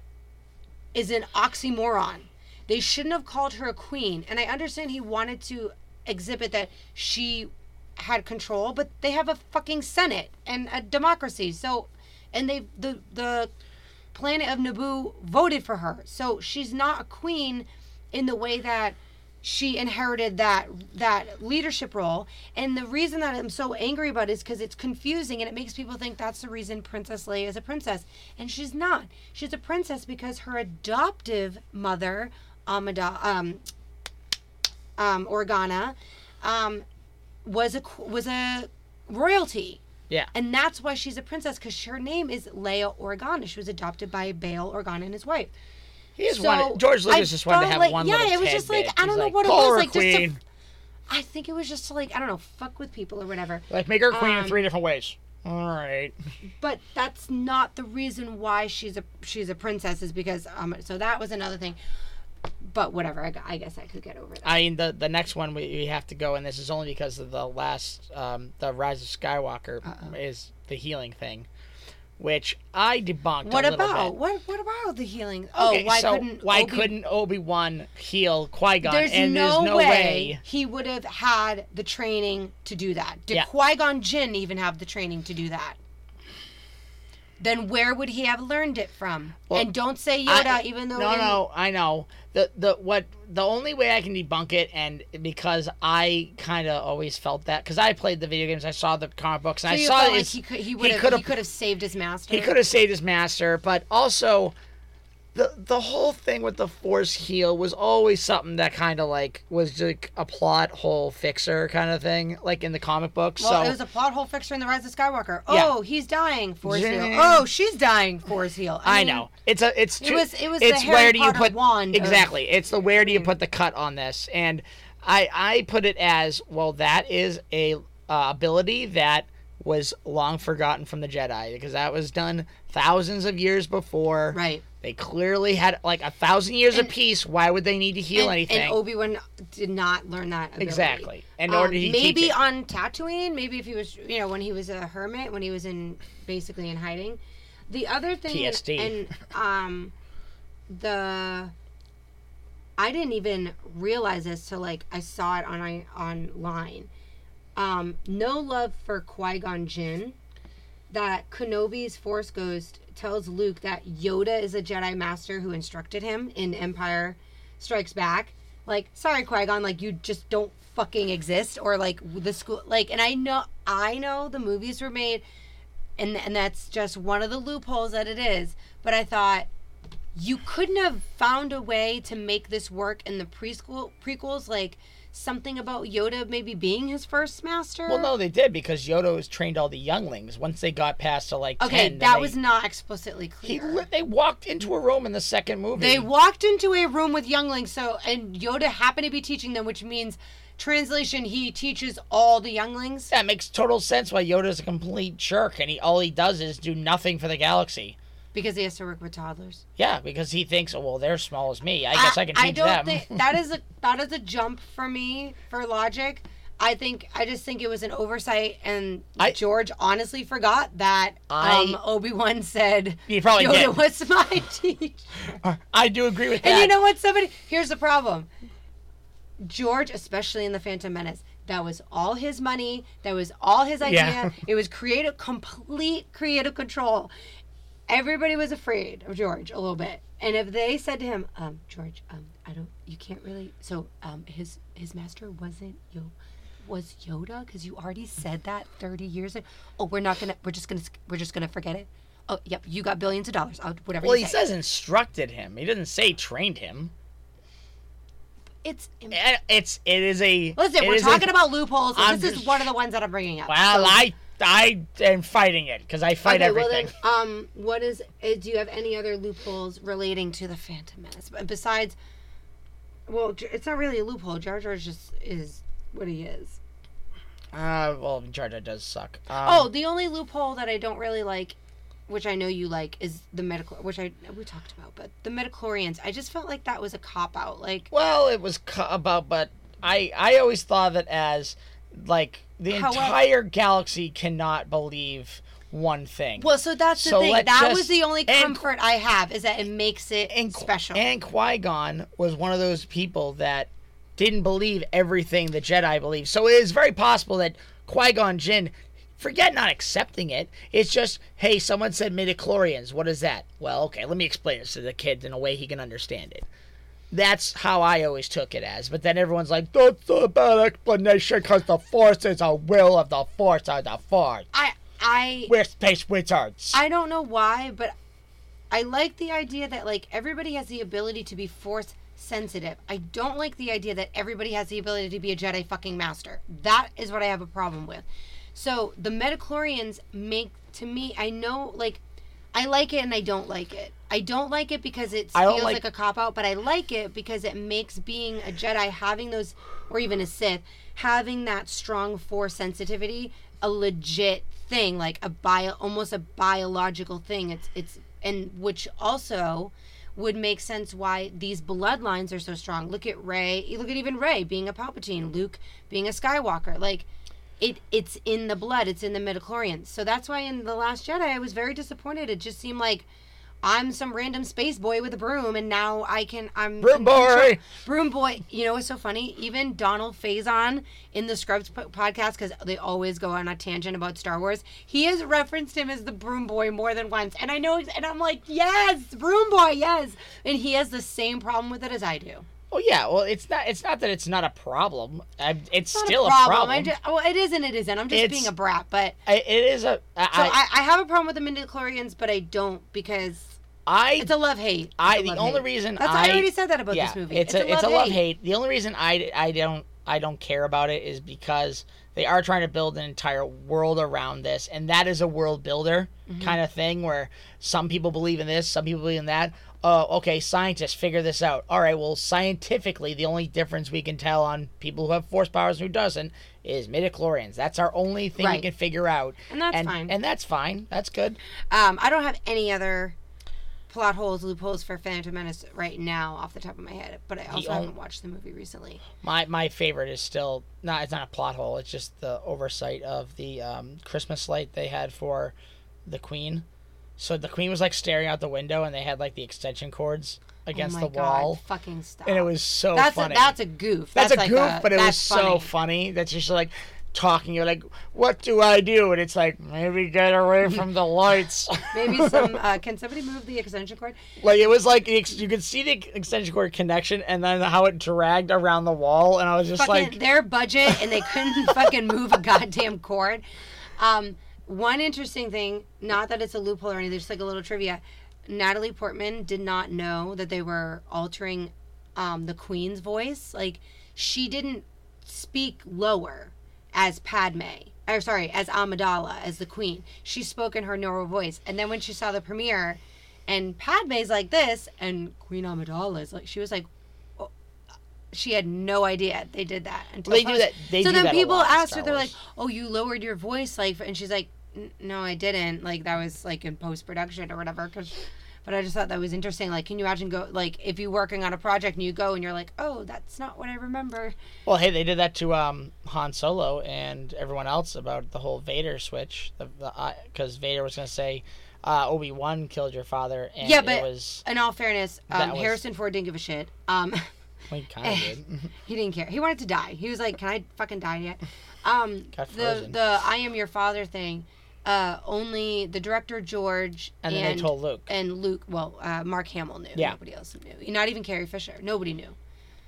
[0.92, 2.20] is an oxymoron.
[2.66, 4.24] They shouldn't have called her a queen.
[4.28, 5.72] And I understand he wanted to
[6.06, 7.48] exhibit that she
[7.96, 11.52] had control, but they have a fucking senate and a democracy.
[11.52, 11.86] So,
[12.34, 13.48] and they the the
[14.12, 16.00] planet of Naboo voted for her.
[16.04, 17.66] So she's not a queen
[18.12, 18.94] in the way that
[19.40, 22.26] she inherited that that leadership role.
[22.56, 25.54] And the reason that I'm so angry about it is because it's confusing and it
[25.54, 28.06] makes people think that's the reason Princess Leia is a princess.
[28.38, 29.04] And she's not.
[29.32, 32.30] She's a princess because her adoptive mother,
[32.66, 33.60] Amida, um,
[34.96, 35.94] um, Organa,
[36.42, 36.84] um,
[37.44, 38.70] was a was a
[39.10, 39.80] royalty.
[40.08, 40.26] Yeah.
[40.34, 43.46] And that's why she's a princess because her name is Leia Organa.
[43.48, 45.48] She was adopted by Bail Organa and his wife.
[46.14, 48.38] He just So, wanted George Lucas I just wanted to have like- one yeah, it
[48.38, 49.02] was just like, tidbit.
[49.02, 50.38] I don't He's know like, what it was, like, just to- queen.
[51.10, 53.60] I think it was just to like I don't know, fuck with people or whatever.
[53.70, 55.16] Like make her queen in Um, three different ways.
[55.44, 56.14] All right.
[56.62, 60.96] But that's not the reason why she's a she's a princess is because um so
[60.96, 61.74] that was another thing.
[62.72, 64.42] But whatever, I, I guess I could get over that.
[64.44, 66.88] I mean the the next one we, we have to go, and this is only
[66.88, 69.80] because of the last um, the Rise of Skywalker
[70.18, 71.46] is the healing thing,
[72.18, 73.52] which I debunked.
[73.52, 74.14] what about Bit.
[74.18, 75.44] what what about the healing?
[75.44, 78.92] Okay, oh, why so couldn't why Obi- couldn't Obi Wan heal Qui Gon?
[78.92, 80.40] There's, and no, there's no way, way.
[80.42, 83.18] he would have had the training to do that.
[83.26, 83.44] Did Yeah.
[83.44, 85.74] Qui Gon Jinn even have the training to do that?
[87.40, 89.34] Then where would he have learned it from?
[89.48, 92.74] Well, and don't say Yoda, I- even though no, in- no, I know the the
[92.74, 97.46] what the only way I can debunk it, and because I kind of always felt
[97.46, 100.06] that because I played the video games, I saw the comic books, and So I
[100.06, 102.34] saw like he could he would he could have saved his master.
[102.34, 104.52] He could have saved his master, but also
[105.34, 109.44] the the whole thing with the force heal was always something that kind of like
[109.50, 113.42] was like a plot hole fixer kind of thing, like in the comic books.
[113.42, 115.42] Well, so it was a plot hole fixer in the Rise of Skywalker.
[115.48, 115.64] Yeah.
[115.66, 116.54] Oh, he's dying.
[116.54, 117.10] Force heal.
[117.18, 118.20] Oh, she's dying.
[118.20, 118.80] Force heal.
[118.84, 121.12] I mean, know it's a it's It too- was- it was the it's Harry where
[121.12, 123.74] do you Potter put wand of- exactly it's the where do you put the cut
[123.74, 124.62] on this and
[125.02, 129.26] I I put it as well that is a uh, ability that
[129.64, 134.62] was long forgotten from the Jedi because that was done thousands of years before Right.
[134.82, 137.24] They clearly had like a thousand years And- of peace.
[137.24, 138.58] Why would they need to heal and, anything?
[138.58, 139.16] And Obi Wan
[139.50, 140.64] did not learn that ability.
[140.66, 141.24] Exactly.
[141.38, 144.52] And Um, he teach maybe on Tatooine, maybe if he was, you know, when he
[144.52, 145.96] was a hermit, when he was in
[146.26, 147.18] basically in hiding.
[147.70, 148.78] The other thing, TSD.
[148.78, 149.92] and um,
[150.68, 151.48] the
[152.76, 156.90] I didn't even realize this till like I saw it on I online.
[157.56, 160.12] Um, no love for Qui Gon Jinn.
[160.94, 166.30] That Kenobi's Force Ghost tells Luke that Yoda is a Jedi Master who instructed him
[166.36, 167.16] in Empire
[167.58, 168.32] Strikes Back.
[168.64, 172.92] Like, sorry, Qui Gon, like you just don't fucking exist, or like the school, like,
[172.92, 175.22] and I know, I know the movies were made
[175.98, 178.56] and and that's just one of the loopholes that it is.
[178.82, 179.46] But I thought
[180.16, 184.78] you couldn't have found a way to make this work in the preschool prequels, like
[185.16, 187.88] something about Yoda maybe being his first master.
[187.88, 190.38] Well, no, they did because Yoda was trained all the younglings.
[190.38, 193.62] Once they got past to like Okay, 10, that they- was not explicitly clear.
[193.72, 195.86] li- they walked into a room in the second movie.
[195.86, 199.64] They walked into a room with younglings, so and Yoda happened to be teaching them,
[199.64, 200.18] which means
[200.58, 203.08] translation he teaches all the younglings.
[203.10, 206.58] that makes total sense why Yoda's a complete jerk and he all he does is
[206.58, 207.96] do nothing for the galaxy.
[208.34, 209.64] Because he has to work with toddlers.
[209.76, 211.86] Yeah, because he thinks, oh well, they're small as me.
[211.86, 212.84] I guess I, can teach I don't them.
[212.84, 216.22] think that is a that is a jump for me for logic.
[216.60, 221.14] I think I just think it was an oversight, and I- George honestly forgot that
[221.30, 223.76] I- um, Obi Wan said He probably Yoda did.
[223.76, 225.58] was my teacher.
[225.72, 226.50] I do agree with that.
[226.50, 226.98] And you know what?
[226.98, 228.28] Somebody here's the problem.
[229.46, 232.84] George, especially in the Phantom Menace, that was all his money.
[233.02, 233.98] That was all his idea.
[234.00, 234.30] Yeah.
[234.46, 237.10] It was creative, complete creative control.
[237.88, 240.00] Everybody was afraid of George a little bit.
[240.20, 243.52] And if they said to him, um, George, um, I don't, you can't really.
[243.60, 246.02] So, um, his his master wasn't Yo,
[246.66, 249.46] was Yoda because you already said that thirty years ago.
[249.78, 250.34] Oh, we're not gonna.
[250.44, 250.80] We're just gonna.
[251.08, 251.86] We're just gonna forget it.
[252.26, 252.62] Oh, yep.
[252.66, 253.60] You got billions of dollars.
[253.62, 254.06] I'll, whatever.
[254.06, 254.38] well, you he say.
[254.38, 255.58] says instructed him.
[255.58, 256.90] He doesn't say trained him.
[258.64, 258.88] it's.
[259.02, 259.12] And
[259.48, 260.54] It's it is a.
[260.56, 261.96] Listen, we're is a- talking about loopholes.
[262.18, 263.48] this is one of the ones that I'm bringing up.
[263.50, 266.88] Well, So- I I am fighting it because I fight okay, everything.
[267.02, 268.02] Well then, um, what is?
[268.22, 271.96] Uh, do you have any other loopholes relating to the Phantom Menace besides?
[273.08, 274.38] Well, it's not really a loophole.
[274.38, 275.62] Jar Jar just is
[275.92, 276.60] what he is.
[277.52, 279.20] Uh, well, Jar Jar does suck.
[279.28, 281.54] Um, oh, the only loophole that I don't really like,
[282.08, 285.30] which I know you like, is the medical, which I we talked about, but the
[285.30, 286.00] midichlorians.
[286.04, 287.60] I just felt like that was a cop out.
[287.60, 289.50] Like, Well, it was cu- about, but
[289.82, 291.56] I I always thought of it as
[292.06, 296.40] like the However- entire galaxy cannot believe one thing.
[296.44, 297.32] well, so that's the thing.
[297.32, 300.54] That just- was the only and- comfort I have is that it makes it and
[300.54, 300.96] special.
[300.96, 303.68] And Qui Gon was one of those people that
[304.16, 306.28] didn't believe everything the Jedi believed.
[306.28, 307.56] So it is very possible that
[307.86, 308.70] Qui Gon Jinn,
[309.16, 310.48] forget not accepting it.
[310.70, 312.92] It's just, hey, someone said midichlorians.
[312.92, 313.44] What is that?
[313.58, 316.32] Well, okay, let me explain this to the kid in a way he can understand
[316.32, 316.44] it.
[317.14, 318.88] That's how I always took it as.
[318.88, 323.08] But then everyone's like, that's a bad explanation because the Force is a will of
[323.08, 324.46] the Force of the Force.
[324.52, 326.72] I I We're space wizards.
[326.74, 327.92] I don't know why, but
[328.72, 332.78] I like the idea that like everybody has the ability to be force sensitive.
[332.88, 335.96] I don't like the idea that everybody has the ability to be a Jedi fucking
[335.96, 336.40] master.
[336.62, 338.02] That is what I have a problem with.
[338.54, 342.00] So the midichlorians make to me I know like
[342.54, 343.92] I like it and I don't like it.
[344.10, 346.92] I don't like it because it feels like- like, a cop out, but I like
[346.92, 349.54] it because it makes being a Jedi having those
[349.90, 350.60] or even a Sith
[350.98, 357.50] having that strong force sensitivity a legit thing, like a bio almost a biological thing.
[357.50, 359.72] It's it's and which also
[360.16, 362.88] would make sense why these bloodlines are so strong.
[362.88, 363.64] Look at Rey.
[363.76, 366.78] Look at even Rey being a Palpatine, Luke being a Skywalker.
[366.78, 367.04] Like
[367.64, 368.88] it it's in the blood.
[368.88, 369.86] It's in the midichlorians.
[369.86, 372.28] So that's why in the Last Jedi I was very disappointed.
[372.28, 373.06] It just seemed like
[373.66, 376.50] I'm some random space boy with a broom, and now I can.
[376.54, 377.58] I'm Broom boy!
[377.86, 378.42] Broom boy.
[378.50, 379.34] You know what's so funny?
[379.38, 380.82] Even Donald Faison
[381.14, 384.62] in the Scrubs po- podcast, because they always go on a tangent about Star Wars,
[384.84, 388.04] he has referenced him as the Broom Boy more than once, and I know, and
[388.04, 390.10] I'm like, yes, Broom Boy, yes,
[390.44, 392.44] and he has the same problem with it as I do.
[392.74, 393.06] Well, yeah.
[393.06, 393.68] Well, it's not.
[393.68, 395.22] It's not that it's not a problem.
[395.38, 396.54] I, it's Not still a problem.
[396.56, 396.70] problem.
[396.76, 397.98] I just, well, it is and it isn't.
[397.98, 400.00] I'm just It's- being a brat, but I, it is a.
[400.16, 403.44] I, so I, I have a problem with the midichlorians, but I don't because
[403.86, 404.92] I, it's a love hate.
[404.98, 407.36] I the only reason That's I, I already said that about yeah, this movie.
[407.36, 408.42] It's, a, it's a love hate.
[408.42, 412.42] The only reason I, I don't I don't care about it is because they are
[412.42, 416.40] trying to build an entire world around this, and that is a world builder Mm-hmm.
[416.40, 419.52] kind of thing where some people believe in this, some people believe in that.
[419.86, 421.66] Oh, okay, scientists figure this out.
[421.68, 425.50] All right, well, scientifically, the only difference we can tell on people who have force
[425.50, 426.32] powers and who doesn't
[426.64, 427.54] is midichlorians.
[427.54, 428.62] That's our only thing we Right.
[428.62, 430.10] can figure out, And that's and, fine.
[430.10, 430.86] And that's fine.
[430.88, 431.36] That's good.
[431.70, 433.14] Um, I don't have any other
[433.90, 437.38] plot holes, loopholes for Phantom Menace right now off the top of my head, but
[437.38, 439.02] I also haven't watched the movie recently.
[439.22, 441.02] My my favorite is still not.
[441.02, 441.76] It's not a plot hole.
[441.76, 445.52] It's just the oversight of the um, Christmas light they had for
[446.06, 446.64] the Queen.
[447.16, 449.90] So the queen was like staring out the window, and they had like the extension
[449.90, 452.26] cords against oh the my God, wall, Fucking stop.
[452.26, 453.34] and it was so that's funny.
[453.34, 454.12] A, that's a goof.
[454.14, 455.60] That's, a like goof, but it was that's so funny.
[455.60, 456.70] funny that she's like
[457.12, 457.54] talking.
[457.54, 461.68] You're like, "What do I do?" And it's like, maybe get away from the lights.
[461.94, 462.56] Maybe some.
[462.56, 464.14] Uh, can somebody move the extension cord?
[464.42, 467.98] like it was like you could see the extension cord connection, and then how it
[467.98, 471.66] dragged around the wall, and I was just fucking like, their budget and they couldn't
[471.74, 473.42] fucking move a goddamn cord.
[474.00, 474.36] Um,
[474.66, 478.00] one interesting thing, not that it's a loophole or anything, just like a little trivia.
[478.48, 481.72] Natalie Portman did not know that they were altering
[482.16, 483.54] um, the Queen's voice.
[483.54, 483.80] Like
[484.14, 484.84] she didn't
[485.24, 486.50] speak lower
[486.92, 487.90] as Padme.
[488.06, 490.04] Or sorry, as Amidala, as the Queen.
[490.22, 491.60] She spoke in her normal voice.
[491.66, 492.98] And then when she saw the premiere,
[493.48, 496.84] and Padme's like this, and Queen Amidala is like, she was like,
[498.36, 501.24] she had no idea they did that until They do that- they so do then
[501.24, 504.48] that people asked her they're like oh you lowered your voice like and she's like
[505.00, 508.12] no i didn't like that was like in post-production or whatever because
[508.64, 511.10] but i just thought that was interesting like can you imagine go like if you're
[511.10, 513.74] working on a project and you go and you're like oh that's not what i
[513.74, 514.34] remember
[514.66, 518.60] well, hey, they did that to um, Han Solo and everyone else about the whole
[518.60, 519.68] Vader switch, the
[520.32, 521.42] because Vader was gonna say.
[521.86, 525.50] Uh, Obi Wan killed your father, and Yeah, it but- was in all fairness um,
[525.50, 527.12] was- harrison ford didn't give a shit um
[527.70, 528.70] well, he kind of did.
[528.86, 531.40] he didn't care he wanted to die he was like can i fucking die yet
[531.84, 532.92] um Got the frozen.
[532.92, 534.44] the i am your father thing
[534.86, 538.02] uh only the director george And then they told Luke.
[538.08, 539.88] and Luke, well, uh, Mark Hamill knew.
[539.96, 540.10] Yeah.
[540.10, 540.92] Nobody else knew.
[540.92, 541.74] Not even Carrie Fisher.
[541.82, 542.34] Nobody knew.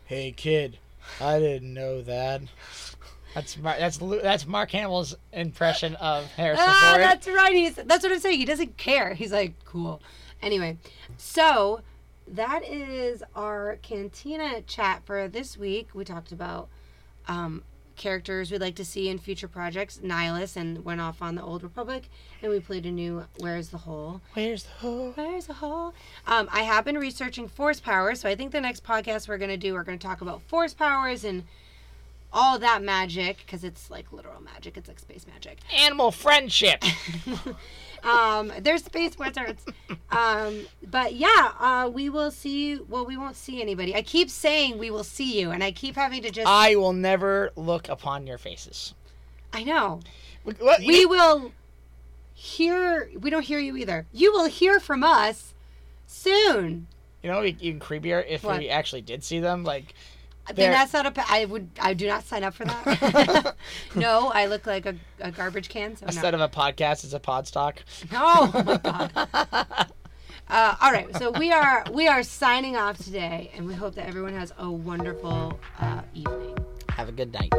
[0.05, 0.79] Hey kid,
[1.21, 2.43] I didn't know that.
[3.35, 7.03] That's Mar- that's Lu- that's Mark Hamill's impression of Harrison Ah, Ford.
[7.03, 7.55] that's right.
[7.55, 8.39] He's that's what I'm saying.
[8.39, 9.15] He doesn't care.
[9.15, 10.01] He's like, cool.
[10.43, 10.77] Anyway,
[11.17, 11.81] so
[12.29, 15.89] that is our cantina chat for this week.
[15.95, 16.69] We talked about
[17.29, 17.63] um,
[17.97, 20.01] characters we'd like to see in future projects.
[20.03, 22.09] Nihilus and went off on the Old Republic,
[22.43, 24.21] and we played a new Where's the Hole.
[24.35, 25.13] Where's the hole?
[25.15, 25.95] Where's the hole?
[26.27, 29.51] Um, I have been researching force powers, so I think the next podcast we're going
[29.51, 31.45] to do, we're going to talk about force powers and
[32.33, 34.77] all that magic, because it's like literal magic.
[34.77, 35.59] It's like space magic.
[35.75, 36.83] Animal friendship.
[38.05, 39.65] Um, they're space wizards.
[40.11, 42.79] Um, but yeah, uh, we will see.
[42.89, 43.95] Well, we won't see anybody.
[43.95, 46.47] I keep saying we will see you, and I keep having to just.
[46.47, 48.95] I will never look upon your faces.
[49.53, 50.01] I know.
[50.45, 51.53] What, We will
[52.35, 53.11] hear.
[53.19, 54.07] We don't hear you either.
[54.13, 55.55] You will hear from us
[56.07, 56.87] soon.
[57.23, 58.59] you know, even creepier if What?
[58.59, 59.65] we actually did see them.
[59.65, 59.95] Like,
[60.55, 61.11] Then that's not a.
[61.11, 61.69] pa- I would.
[61.81, 63.57] I do not sign up for that.
[63.95, 65.97] no, I look like a, a garbage can.
[65.97, 66.43] So instead no.
[66.43, 67.83] of a podcast, it's a pod stock.
[68.13, 69.91] Oh my god.
[70.49, 74.07] Uh, all right, so we are we are signing off today, and we hope that
[74.07, 76.57] everyone has a wonderful uh, evening.
[76.91, 77.53] Have a good night.